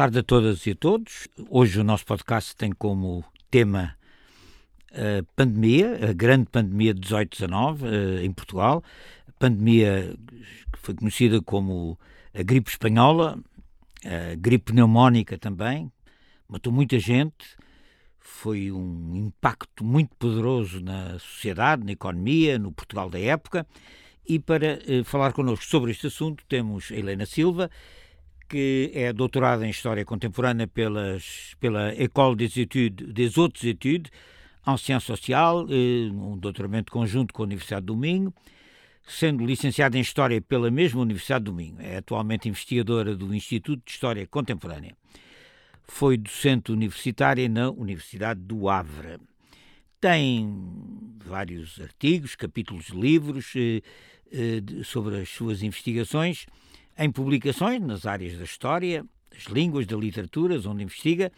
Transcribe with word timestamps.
tarde 0.00 0.20
a 0.20 0.22
todas 0.22 0.66
e 0.66 0.70
a 0.70 0.74
todos. 0.74 1.28
Hoje 1.50 1.78
o 1.78 1.84
nosso 1.84 2.06
podcast 2.06 2.56
tem 2.56 2.72
como 2.72 3.22
tema 3.50 3.98
a 4.90 5.22
pandemia, 5.36 6.08
a 6.08 6.14
grande 6.14 6.46
pandemia 6.46 6.94
de 6.94 7.02
18-19 7.02 7.80
eh, 7.82 8.24
em 8.24 8.32
Portugal, 8.32 8.82
a 9.28 9.32
pandemia 9.32 10.16
que 10.72 10.78
foi 10.78 10.94
conhecida 10.94 11.42
como 11.42 11.98
a 12.32 12.42
gripe 12.42 12.70
espanhola, 12.70 13.38
a 14.02 14.34
gripe 14.36 14.72
pneumónica 14.72 15.36
também, 15.36 15.92
matou 16.48 16.72
muita 16.72 16.98
gente, 16.98 17.58
foi 18.18 18.72
um 18.72 19.14
impacto 19.14 19.84
muito 19.84 20.16
poderoso 20.16 20.80
na 20.80 21.18
sociedade, 21.18 21.84
na 21.84 21.92
economia, 21.92 22.58
no 22.58 22.72
Portugal 22.72 23.10
da 23.10 23.20
época. 23.20 23.66
E 24.26 24.38
para 24.38 24.78
eh, 24.90 25.04
falar 25.04 25.34
connosco 25.34 25.66
sobre 25.66 25.90
este 25.90 26.06
assunto 26.06 26.42
temos 26.48 26.90
a 26.90 26.94
Helena 26.94 27.26
Silva, 27.26 27.70
que 28.50 28.90
é 28.92 29.12
doutorada 29.12 29.64
em 29.64 29.70
História 29.70 30.04
Contemporânea 30.04 30.66
pelas, 30.66 31.54
pela 31.60 31.94
École 31.94 32.34
des 32.34 32.56
Études, 32.56 33.06
des 33.14 33.38
Hautes 33.38 33.62
Études, 33.62 34.10
en 34.66 34.76
Ciência 34.76 35.06
Social, 35.06 35.66
eh, 35.70 36.10
um 36.10 36.36
doutoramento 36.36 36.90
conjunto 36.90 37.32
com 37.32 37.44
a 37.44 37.46
Universidade 37.46 37.86
do 37.86 37.96
Minho, 37.96 38.34
sendo 39.06 39.46
licenciada 39.46 39.96
em 39.96 40.00
História 40.00 40.40
pela 40.40 40.68
mesma 40.68 41.00
Universidade 41.00 41.44
do 41.44 41.52
Minho. 41.52 41.76
É 41.78 41.98
atualmente 41.98 42.48
investigadora 42.48 43.14
do 43.14 43.32
Instituto 43.32 43.82
de 43.84 43.92
História 43.92 44.26
Contemporânea. 44.26 44.96
Foi 45.84 46.16
docente 46.16 46.72
universitária 46.72 47.48
na 47.48 47.70
Universidade 47.70 48.40
do 48.40 48.68
Havre. 48.68 49.18
Tem 50.00 50.52
vários 51.24 51.80
artigos, 51.80 52.34
capítulos 52.34 52.86
de 52.86 52.96
livros 53.00 53.52
eh, 53.54 53.80
eh, 54.32 54.82
sobre 54.82 55.20
as 55.20 55.28
suas 55.28 55.62
investigações 55.62 56.46
em 56.98 57.10
publicações 57.10 57.80
nas 57.80 58.06
áreas 58.06 58.36
da 58.36 58.44
história, 58.44 59.04
das 59.30 59.44
línguas, 59.44 59.86
da 59.86 59.96
literatura, 59.96 60.56
onde 60.68 60.82
investiga, 60.82 61.32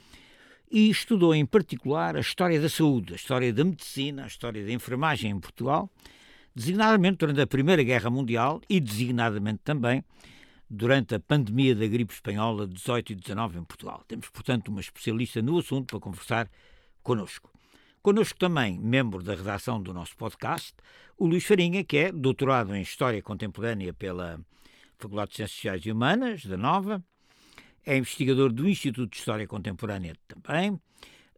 e 0.71 0.89
estudou 0.89 1.35
em 1.35 1.45
particular 1.45 2.17
a 2.17 2.21
história 2.21 2.61
da 2.61 2.69
saúde, 2.69 3.13
a 3.13 3.17
história 3.17 3.53
da 3.53 3.63
medicina, 3.63 4.25
a 4.25 4.27
história 4.27 4.65
da 4.65 4.73
enfermagem 4.73 5.31
em 5.31 5.39
Portugal, 5.39 5.91
designadamente 6.55 7.19
durante 7.19 7.41
a 7.43 7.47
Primeira 7.47 7.83
Guerra 7.83 8.09
Mundial 8.09 8.61
e 8.69 8.81
designadamente 8.81 9.61
também 9.63 10.03
durante 10.69 11.15
a 11.15 11.21
pandemia 11.21 11.75
da 11.75 11.87
gripe 11.87 12.15
espanhola 12.15 12.67
18 12.67 13.13
e 13.13 13.15
19 13.15 13.59
em 13.59 13.65
Portugal. 13.65 14.03
Temos, 14.09 14.31
portanto, 14.31 14.69
uma 14.69 14.81
especialista 14.81 15.43
no 15.43 15.59
assunto 15.59 15.89
para 15.89 16.01
conversar 16.01 16.51
connosco. 17.03 17.53
Connosco 18.03 18.39
também, 18.39 18.81
membro 18.81 19.23
da 19.23 19.35
redação 19.35 19.81
do 19.81 19.93
nosso 19.93 20.17
podcast, 20.17 20.75
o 21.19 21.27
Luís 21.27 21.45
Farinha, 21.45 21.85
que 21.85 21.99
é 21.99 22.11
doutorado 22.11 22.75
em 22.75 22.81
História 22.81 23.21
Contemporânea 23.23 23.93
pela 23.93 24.41
Faculdade 25.03 25.31
de 25.31 25.37
Ciências 25.37 25.57
Sociais 25.57 25.83
e 25.85 25.91
Humanas, 25.91 26.45
da 26.47 26.57
Nova, 26.57 27.03
é 27.85 27.97
investigador 27.97 28.53
do 28.53 28.69
Instituto 28.69 29.11
de 29.11 29.17
História 29.17 29.47
Contemporânea 29.49 30.15
também. 30.29 30.81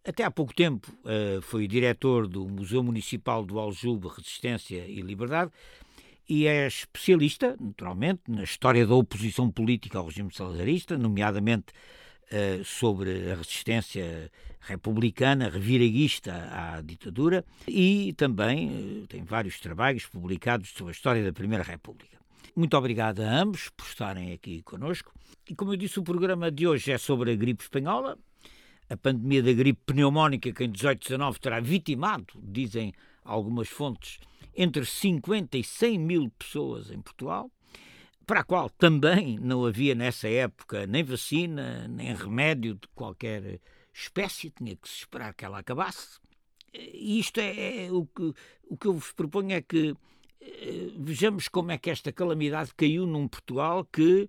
Até 0.06 0.23
há 0.23 0.31
pouco 0.31 0.55
tempo 0.55 0.93
uh, 1.01 1.41
foi 1.41 1.67
diretor 1.67 2.29
do 2.29 2.47
Museu 2.47 2.83
Municipal 2.83 3.43
do 3.43 3.59
Aljube 3.59 4.09
Resistência 4.09 4.84
e 4.87 5.01
Liberdade 5.01 5.51
e 6.29 6.47
é 6.47 6.67
especialista, 6.67 7.56
naturalmente, 7.59 8.23
na 8.29 8.44
história 8.44 8.87
da 8.87 8.94
oposição 8.94 9.50
política 9.50 9.99
ao 9.99 10.06
regime 10.06 10.31
salazarista, 10.33 10.99
nomeadamente 10.99 11.72
uh, 12.31 12.62
sobre 12.65 13.33
a 13.33 13.37
resistência 13.37 14.31
republicana, 14.61 15.49
reviraguista 15.49 16.33
à 16.50 16.83
ditadura, 16.83 17.44
e 17.67 18.12
também 18.15 19.03
uh, 19.03 19.06
tem 19.06 19.22
vários 19.25 19.59
trabalhos 19.59 20.05
publicados 20.05 20.71
sobre 20.71 20.91
a 20.91 20.97
história 20.97 21.25
da 21.25 21.33
Primeira 21.33 21.65
República. 21.65 22.24
Muito 22.55 22.77
obrigado 22.77 23.21
a 23.21 23.41
ambos 23.41 23.69
por 23.71 23.87
estarem 23.87 24.32
aqui 24.32 24.62
conosco. 24.62 25.12
E 25.49 25.55
como 25.55 25.72
eu 25.72 25.77
disse, 25.77 25.99
o 25.99 26.05
programa 26.05 26.50
de 26.50 26.66
hoje 26.66 26.93
é 26.93 26.99
sobre 26.99 27.32
a 27.32 27.37
gripe 27.37 27.62
espanhola, 27.62 28.19
a 28.88 28.97
pandemia 28.97 29.43
da 29.43 29.53
gripe 29.53 29.81
pneumónica 29.87 30.53
que 30.53 30.65
em 30.65 30.69
1819 30.69 31.41
terá 31.41 31.60
vitimado, 31.60 32.34
dizem 32.43 32.93
algumas 33.25 33.69
fontes, 33.69 34.19
entre 34.56 34.84
50 34.84 35.59
e 35.59 35.65
100 35.65 35.99
mil 35.99 36.31
pessoas 36.38 36.91
em 36.91 37.00
Portugal, 37.00 37.50
para 38.27 38.41
a 38.41 38.44
qual 38.44 38.71
também 38.71 39.38
não 39.38 39.66
havia 39.66 39.94
nessa 39.94 40.28
época 40.28 40.87
nem 40.87 41.03
vacina, 41.03 41.87
nem 41.88 42.15
remédio 42.15 42.75
de 42.75 42.88
qualquer 42.94 43.61
espécie, 43.93 44.50
tinha 44.50 44.76
que 44.76 44.88
se 44.88 44.99
esperar 44.99 45.34
que 45.34 45.44
ela 45.44 45.59
acabasse. 45.59 46.19
E 46.72 47.19
isto 47.19 47.38
é, 47.38 47.87
é 47.87 47.93
o, 47.93 48.06
que, 48.06 48.34
o 48.65 48.76
que 48.76 48.87
eu 48.87 48.94
vos 48.94 49.12
proponho 49.12 49.53
é 49.53 49.62
que 49.62 49.94
vejamos 50.97 51.49
como 51.49 51.72
é 51.72 51.78
que 51.78 51.91
esta 51.91 52.12
calamidade 52.12 52.72
caiu 52.77 53.06
num 53.06 53.28
Portugal 53.28 53.84
que 53.84 54.28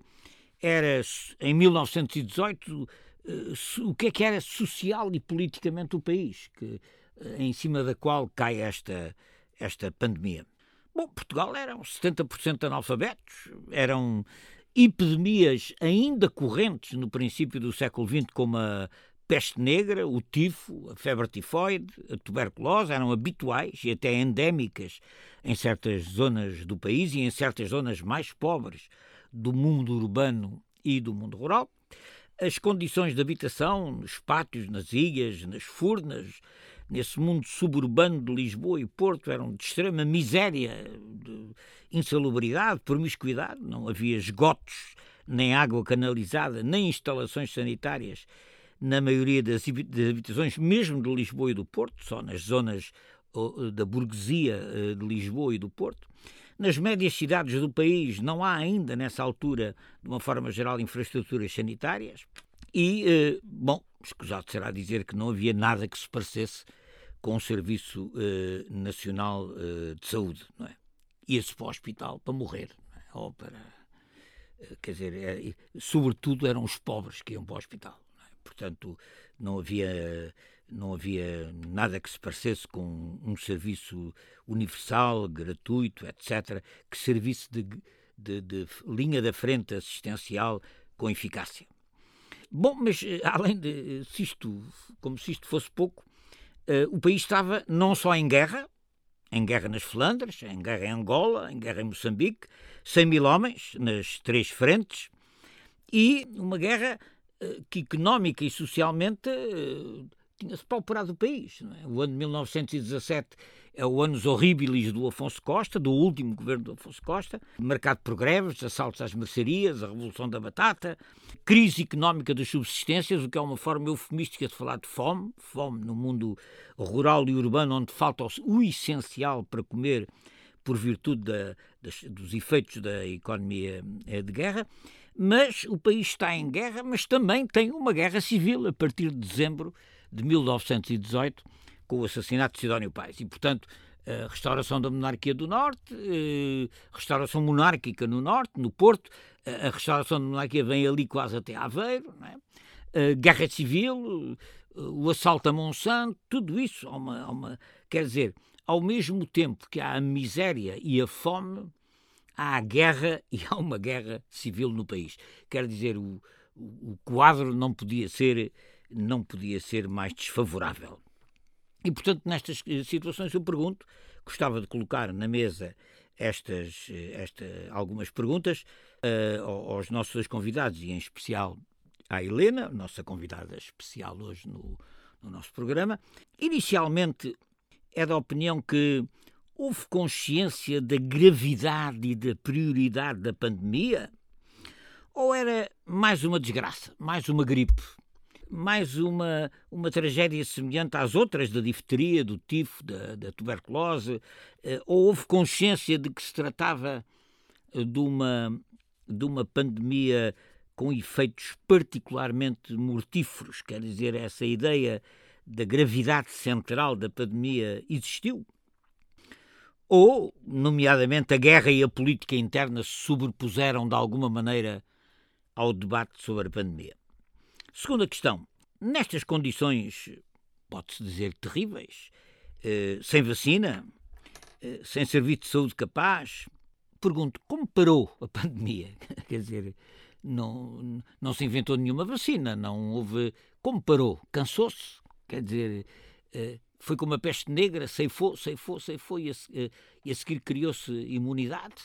era, 0.61 1.01
em 1.39 1.53
1918, 1.53 2.89
eh, 3.25 3.81
o 3.81 3.93
que 3.93 4.07
é 4.07 4.11
que 4.11 4.23
era 4.23 4.41
social 4.41 5.13
e 5.13 5.19
politicamente 5.19 5.95
o 5.95 6.01
país, 6.01 6.49
que, 6.57 6.81
eh, 7.19 7.35
em 7.39 7.53
cima 7.53 7.83
da 7.83 7.93
qual 7.93 8.29
cai 8.35 8.61
esta, 8.61 9.15
esta 9.59 9.91
pandemia. 9.91 10.45
Bom, 10.93 11.07
Portugal 11.09 11.55
eram 11.55 11.81
70% 11.81 12.63
analfabetos, 12.63 13.51
eram 13.71 14.25
epidemias 14.75 15.73
ainda 15.79 16.29
correntes 16.29 16.93
no 16.93 17.09
princípio 17.09 17.59
do 17.59 17.71
século 17.71 18.07
XX, 18.07 18.27
como 18.33 18.57
a 18.57 18.89
peste 19.27 19.59
negra, 19.59 20.07
o 20.07 20.21
tifo, 20.21 20.89
a 20.91 20.95
febre 20.95 21.27
tifoide, 21.27 21.93
a 22.11 22.17
tuberculose 22.17 22.93
eram 22.93 23.11
habituais 23.11 23.81
e 23.83 23.91
até 23.91 24.13
endémicas 24.13 24.99
em 25.43 25.55
certas 25.55 26.03
zonas 26.03 26.65
do 26.65 26.77
país 26.77 27.13
e 27.13 27.21
em 27.21 27.31
certas 27.31 27.69
zonas 27.69 28.01
mais 28.01 28.31
pobres 28.33 28.87
do 29.31 29.51
mundo 29.51 29.93
urbano 29.93 30.61
e 30.83 30.99
do 30.99 31.13
mundo 31.13 31.37
rural. 31.37 31.69
As 32.39 32.59
condições 32.59 33.15
de 33.15 33.21
habitação 33.21 33.91
nos 33.91 34.19
pátios, 34.19 34.67
nas 34.69 34.93
ilhas, 34.93 35.43
nas 35.45 35.63
furnas, 35.63 36.41
nesse 36.89 37.19
mundo 37.19 37.47
suburbano 37.47 38.21
de 38.21 38.33
Lisboa 38.33 38.79
e 38.79 38.85
Porto 38.85 39.31
eram 39.31 39.55
de 39.55 39.63
extrema 39.63 40.05
miséria, 40.05 40.71
de 41.15 41.49
insalubridade, 41.91 42.81
promiscuidade, 42.81 43.61
não 43.61 43.87
havia 43.87 44.17
esgotos, 44.17 44.95
nem 45.27 45.55
água 45.55 45.83
canalizada, 45.83 46.61
nem 46.61 46.89
instalações 46.89 47.51
sanitárias 47.51 48.27
na 48.85 49.01
maioria 49.01 49.41
das 49.41 49.63
habitações, 49.67 50.59
mesmo 50.59 51.01
de 51.01 51.13
Lisboa 51.13 51.49
e 51.49 51.55
do 51.55 51.65
Porto, 51.65 52.05
só 52.05 52.21
nas 52.21 52.41
zonas 52.41 52.91
da 53.73 53.83
burguesia 53.83 54.55
eh, 54.55 54.93
de 54.93 55.05
Lisboa 55.05 55.55
e 55.55 55.57
do 55.57 55.69
Porto. 55.69 56.07
Nas 56.57 56.77
médias 56.77 57.15
cidades 57.15 57.59
do 57.59 57.69
país 57.69 58.19
não 58.19 58.43
há 58.43 58.53
ainda, 58.53 58.95
nessa 58.95 59.23
altura, 59.23 59.75
de 60.01 60.07
uma 60.07 60.19
forma 60.19 60.51
geral, 60.51 60.79
infraestruturas 60.79 61.51
sanitárias. 61.51 62.25
E, 62.71 63.03
eh, 63.07 63.39
bom, 63.43 63.81
escusado 64.03 64.49
será 64.51 64.69
dizer 64.69 65.03
que 65.03 65.15
não 65.15 65.31
havia 65.31 65.51
nada 65.51 65.87
que 65.87 65.97
se 65.97 66.07
parecesse 66.07 66.63
com 67.19 67.35
o 67.35 67.41
Serviço 67.41 68.11
eh, 68.15 68.65
Nacional 68.69 69.49
de 69.99 70.07
Saúde, 70.07 70.45
não 70.59 70.67
é? 70.67 70.75
Ia-se 71.27 71.55
para 71.55 71.65
o 71.65 71.69
hospital 71.69 72.19
para 72.19 72.33
morrer, 72.35 72.69
é? 72.95 73.17
ou 73.17 73.33
para... 73.33 73.73
Quer 74.79 74.91
dizer, 74.91 75.13
é, 75.15 75.53
sobretudo 75.79 76.45
eram 76.47 76.63
os 76.63 76.77
pobres 76.77 77.23
que 77.23 77.33
iam 77.33 77.43
para 77.43 77.55
o 77.55 77.57
hospital 77.57 78.04
portanto 78.45 78.97
não 79.39 79.59
havia 79.59 80.33
não 80.69 80.93
havia 80.93 81.53
nada 81.67 81.99
que 81.99 82.09
se 82.09 82.19
parecesse 82.19 82.67
com 82.67 83.19
um 83.23 83.35
serviço 83.37 84.13
universal, 84.47 85.27
gratuito, 85.27 86.07
etc., 86.07 86.63
que 86.89 86.97
servisse 86.97 87.47
de, 87.51 87.67
de, 88.17 88.41
de 88.41 88.67
linha 88.87 89.21
da 89.21 89.31
frente 89.31 89.75
assistencial 89.75 90.61
com 90.97 91.09
eficácia. 91.09 91.67
Bom, 92.49 92.73
mas 92.75 93.03
eh, 93.03 93.19
além 93.23 93.57
de 93.57 94.03
se 94.05 94.23
isto, 94.23 94.63
como 95.01 95.17
se 95.17 95.31
isto 95.31 95.47
fosse 95.47 95.69
pouco, 95.69 96.05
uh, 96.67 96.95
o 96.95 96.99
país 96.99 97.21
estava 97.21 97.63
não 97.67 97.93
só 97.93 98.15
em 98.15 98.27
guerra, 98.27 98.67
em 99.31 99.45
guerra 99.45 99.67
nas 99.67 99.83
Flandres, 99.83 100.41
em 100.43 100.61
guerra 100.61 100.85
em 100.85 100.91
Angola, 100.91 101.51
em 101.51 101.59
guerra 101.59 101.81
em 101.81 101.85
Moçambique, 101.85 102.47
100 102.83 103.05
mil 103.05 103.23
homens 103.25 103.75
nas 103.79 104.19
três 104.19 104.49
frentes, 104.49 105.09
e 105.91 106.27
uma 106.35 106.57
guerra 106.57 106.97
eh, 106.97 106.99
que 107.69 107.79
económica 107.79 108.43
e 108.43 108.49
socialmente 108.49 109.29
eh, 109.29 110.05
tinha-se 110.37 110.65
pauperado 110.65 111.13
o 111.13 111.15
país. 111.15 111.61
É? 111.81 111.87
O 111.87 112.01
ano 112.01 112.13
de 112.13 112.19
1917 112.19 113.29
é 113.73 113.85
o 113.85 114.01
anos 114.01 114.25
horríveis 114.25 114.93
do 114.93 115.05
Afonso 115.05 115.41
Costa, 115.41 115.77
do 115.77 115.91
último 115.91 116.33
governo 116.33 116.63
do 116.63 116.71
Afonso 116.73 117.01
Costa, 117.01 117.41
marcado 117.59 117.99
por 118.03 118.15
greves, 118.15 118.63
assaltos 118.63 119.01
às 119.01 119.13
mercearias, 119.13 119.83
a 119.83 119.87
Revolução 119.87 120.29
da 120.29 120.39
Batata, 120.39 120.97
crise 121.43 121.83
económica 121.83 122.33
das 122.33 122.47
subsistências, 122.47 123.23
o 123.23 123.29
que 123.29 123.37
é 123.37 123.41
uma 123.41 123.57
forma 123.57 123.89
eufemística 123.89 124.47
de 124.47 124.55
falar 124.55 124.77
de 124.77 124.87
fome, 124.87 125.33
fome 125.37 125.83
no 125.83 125.93
mundo 125.93 126.37
rural 126.77 127.27
e 127.27 127.35
urbano, 127.35 127.75
onde 127.75 127.91
falta 127.91 128.25
o 128.43 128.61
essencial 128.61 129.43
para 129.43 129.61
comer 129.61 130.07
por 130.63 130.77
virtude 130.77 131.23
da, 131.23 131.55
das, 131.81 132.03
dos 132.09 132.33
efeitos 132.33 132.81
da 132.81 133.05
economia 133.05 133.83
eh, 134.07 134.21
de 134.21 134.31
guerra. 134.31 134.67
Mas 135.17 135.63
o 135.65 135.77
país 135.77 136.07
está 136.07 136.35
em 136.35 136.49
guerra, 136.49 136.83
mas 136.83 137.05
também 137.05 137.47
tem 137.47 137.71
uma 137.71 137.93
guerra 137.93 138.19
civil 138.19 138.67
a 138.67 138.73
partir 138.73 139.11
de 139.11 139.17
dezembro 139.17 139.73
de 140.11 140.23
1918, 140.23 141.43
com 141.87 141.99
o 141.99 142.05
assassinato 142.05 142.55
de 142.55 142.61
Sidónio 142.61 142.91
Pais. 142.91 143.19
E, 143.19 143.25
portanto, 143.25 143.67
a 144.05 144.27
restauração 144.27 144.79
da 144.81 144.89
monarquia 144.89 145.33
do 145.33 145.47
Norte, 145.47 145.93
eh, 145.93 146.69
restauração 146.91 147.41
monárquica 147.41 148.05
no 148.05 148.21
Norte, 148.21 148.59
no 148.59 148.69
Porto, 148.69 149.09
a 149.45 149.69
restauração 149.69 150.19
da 150.19 150.25
monarquia 150.25 150.63
vem 150.63 150.87
ali 150.87 151.07
quase 151.07 151.37
até 151.37 151.55
Aveiro, 151.55 152.13
é? 152.93 153.15
guerra 153.15 153.47
civil, 153.47 154.37
o 154.75 155.09
assalto 155.09 155.49
a 155.49 155.53
Monsanto, 155.53 156.17
tudo 156.29 156.59
isso, 156.59 156.87
há 156.87 156.95
uma, 156.95 157.21
há 157.21 157.31
uma, 157.31 157.59
quer 157.89 158.03
dizer, 158.03 158.33
ao 158.65 158.81
mesmo 158.81 159.25
tempo 159.25 159.67
que 159.69 159.79
há 159.79 159.95
a 159.95 160.01
miséria 160.01 160.77
e 160.81 161.01
a 161.01 161.07
fome, 161.07 161.69
há 162.35 162.59
guerra 162.61 163.21
e 163.31 163.41
há 163.49 163.55
uma 163.55 163.77
guerra 163.77 164.23
civil 164.29 164.69
no 164.69 164.85
país. 164.85 165.17
Quer 165.49 165.67
dizer, 165.67 165.97
o, 165.97 166.21
o 166.55 166.97
quadro 167.03 167.53
não 167.53 167.73
podia 167.73 168.09
ser 168.09 168.51
não 168.89 169.23
podia 169.23 169.59
ser 169.59 169.87
mais 169.87 170.13
desfavorável. 170.13 171.01
E, 171.83 171.91
portanto, 171.91 172.21
nestas 172.25 172.63
eh, 172.67 172.83
situações 172.83 173.33
eu 173.33 173.41
pergunto, 173.41 173.85
gostava 174.25 174.61
de 174.61 174.67
colocar 174.67 175.13
na 175.13 175.27
mesa 175.27 175.75
estas, 176.17 176.87
eh, 176.89 177.11
esta, 177.13 177.45
algumas 177.71 178.09
perguntas 178.09 178.63
uh, 179.03 179.43
aos 179.43 179.89
nossos 179.89 180.27
convidados 180.27 180.81
e, 180.81 180.91
em 180.91 180.97
especial, 180.97 181.57
à 182.09 182.23
Helena, 182.23 182.69
nossa 182.69 183.03
convidada 183.03 183.57
especial 183.57 184.17
hoje 184.17 184.47
no, 184.47 184.77
no 185.21 185.29
nosso 185.29 185.51
programa. 185.53 185.99
Inicialmente, 186.39 187.35
é 187.93 188.05
da 188.05 188.17
opinião 188.17 188.61
que 188.61 189.03
houve 189.57 189.87
consciência 189.89 190.81
da 190.81 190.97
gravidade 190.97 192.09
e 192.09 192.15
da 192.15 192.35
prioridade 192.35 193.21
da 193.21 193.33
pandemia? 193.33 194.11
Ou 195.13 195.33
era 195.33 195.69
mais 195.85 196.23
uma 196.25 196.39
desgraça, 196.39 196.93
mais 196.99 197.29
uma 197.29 197.45
gripe, 197.45 197.81
mais 198.49 198.97
uma, 198.97 199.49
uma 199.71 199.89
tragédia 199.89 200.43
semelhante 200.43 200.97
às 200.97 201.15
outras 201.15 201.49
da 201.49 201.61
difteria, 201.61 202.23
do 202.23 202.37
tifo, 202.37 202.83
da, 202.83 203.15
da 203.15 203.31
tuberculose? 203.31 204.21
Eh, 204.61 204.81
ou 204.85 205.05
houve 205.05 205.25
consciência 205.25 205.97
de 205.97 206.09
que 206.09 206.21
se 206.21 206.33
tratava 206.33 207.03
eh, 207.73 207.83
de 207.85 207.99
uma, 207.99 208.61
de 209.07 209.23
uma 209.23 209.45
pandemia 209.45 210.35
com 210.75 210.91
efeitos 210.91 211.55
particularmente 211.65 212.73
mortíferos? 212.73 213.61
Quer 213.61 213.79
dizer, 213.79 214.15
essa 214.15 214.45
ideia 214.45 215.01
da 215.47 215.63
gravidade 215.63 216.29
central 216.29 216.93
da 216.93 217.09
pandemia 217.09 217.81
existiu? 217.89 218.45
Ou, 219.87 220.33
nomeadamente, 220.45 221.33
a 221.33 221.37
guerra 221.37 221.71
e 221.71 221.83
a 221.83 221.87
política 221.87 222.35
interna 222.35 222.83
se 222.83 222.89
sobrepuseram 222.89 223.87
de 223.87 223.93
alguma 223.93 224.29
maneira 224.29 224.83
ao 225.55 225.71
debate 225.71 226.21
sobre 226.21 226.47
a 226.47 226.51
pandemia. 226.51 226.95
Segunda 227.73 228.07
questão. 228.07 228.47
Nestas 228.81 229.23
condições, 229.23 230.09
pode-se 230.69 231.03
dizer, 231.03 231.33
terríveis, 231.35 232.09
eh, 232.63 232.99
sem 233.01 233.21
vacina, 233.21 233.85
eh, 234.61 234.81
sem 234.83 235.05
serviço 235.05 235.41
de 235.41 235.47
saúde 235.47 235.75
capaz, 235.75 236.49
pergunto, 236.99 237.39
como 237.47 237.67
parou 237.67 238.15
a 238.19 238.27
pandemia? 238.29 238.95
Quer 239.27 239.39
dizer, 239.39 239.75
não, 240.23 241.03
não 241.21 241.33
se 241.33 241.45
inventou 241.45 241.77
nenhuma 241.77 242.03
vacina, 242.03 242.55
não 242.55 242.91
houve. 242.91 243.33
Como 243.61 243.81
parou? 243.81 244.21
Cansou-se? 244.31 244.99
Quer 245.27 245.43
dizer, 245.43 245.85
eh, 246.33 246.59
foi 246.79 246.95
como 246.95 247.13
a 247.13 247.19
peste 247.19 247.51
negra, 247.51 247.87
ceifou, 247.87 248.35
ceifou, 248.37 248.79
ceifou, 248.79 249.19
e 249.19 249.31
a, 249.31 249.33
e 250.03 250.11
a 250.11 250.15
seguir 250.15 250.39
criou-se 250.41 250.91
imunidade 250.91 251.75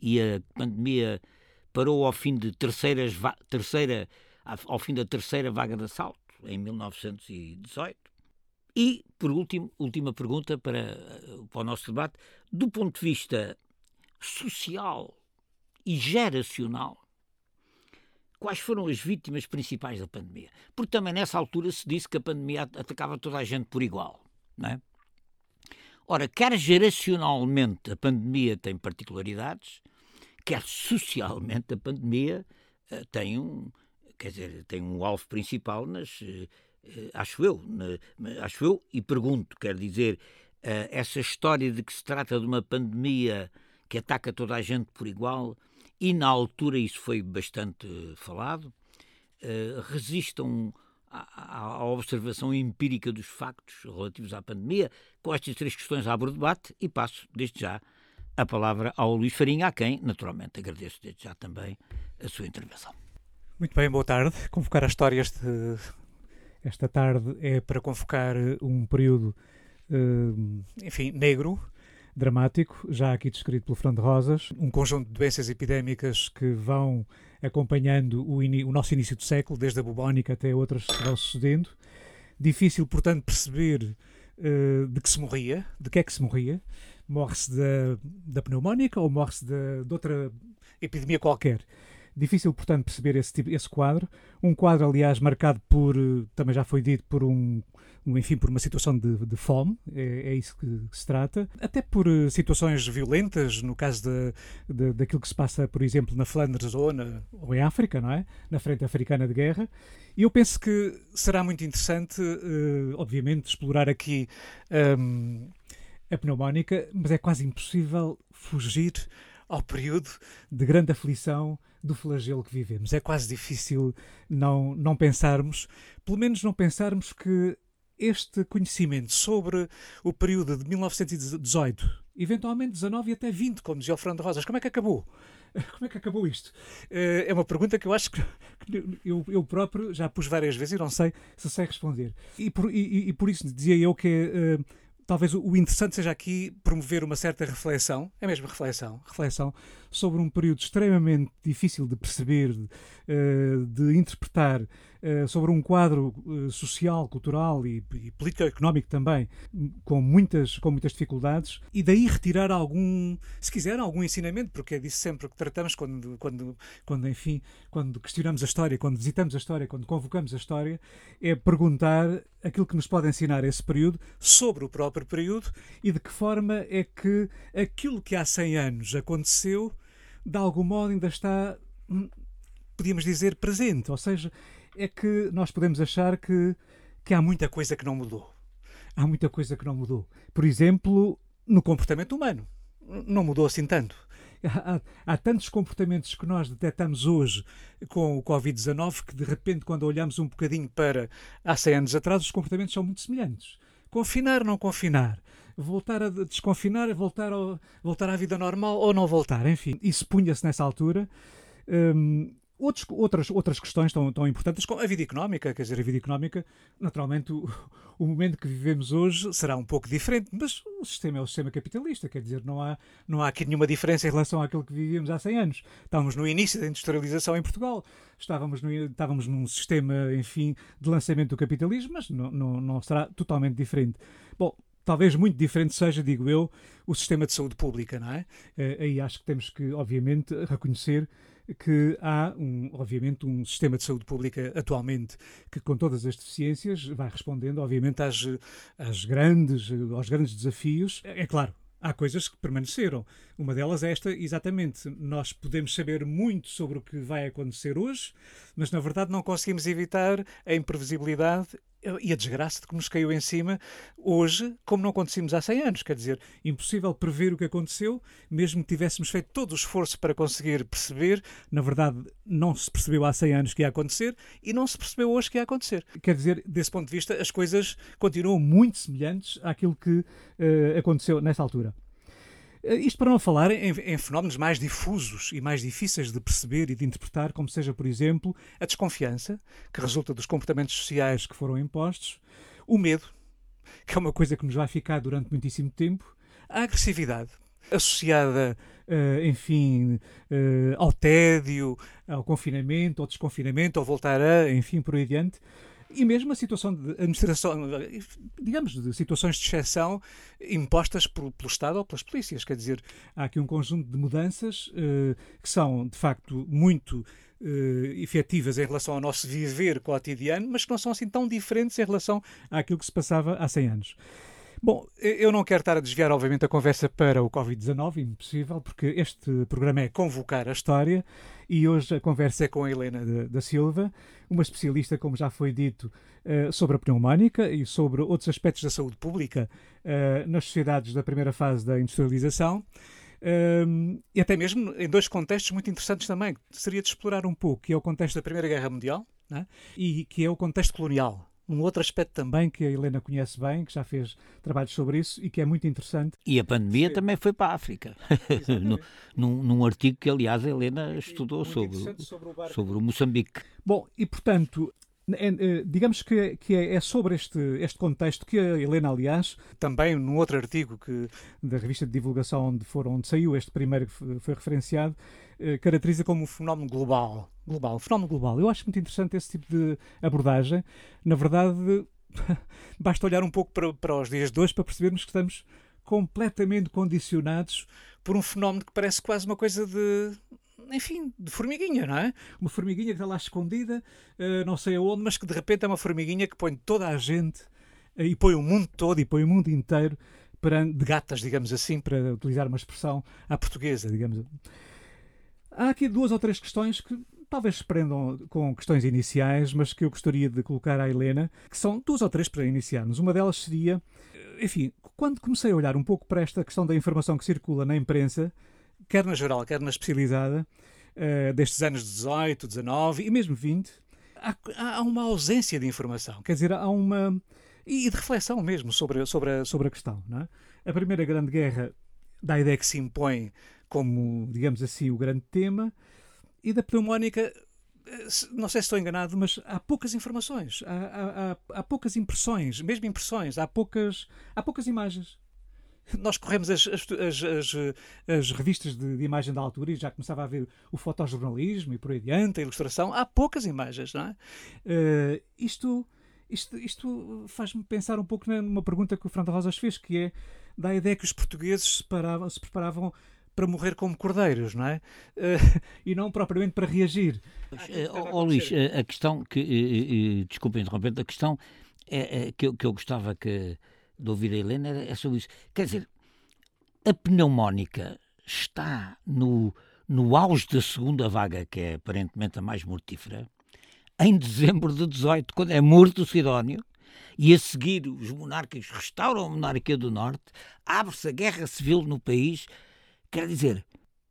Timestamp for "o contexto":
347.76-348.14, 350.30-350.72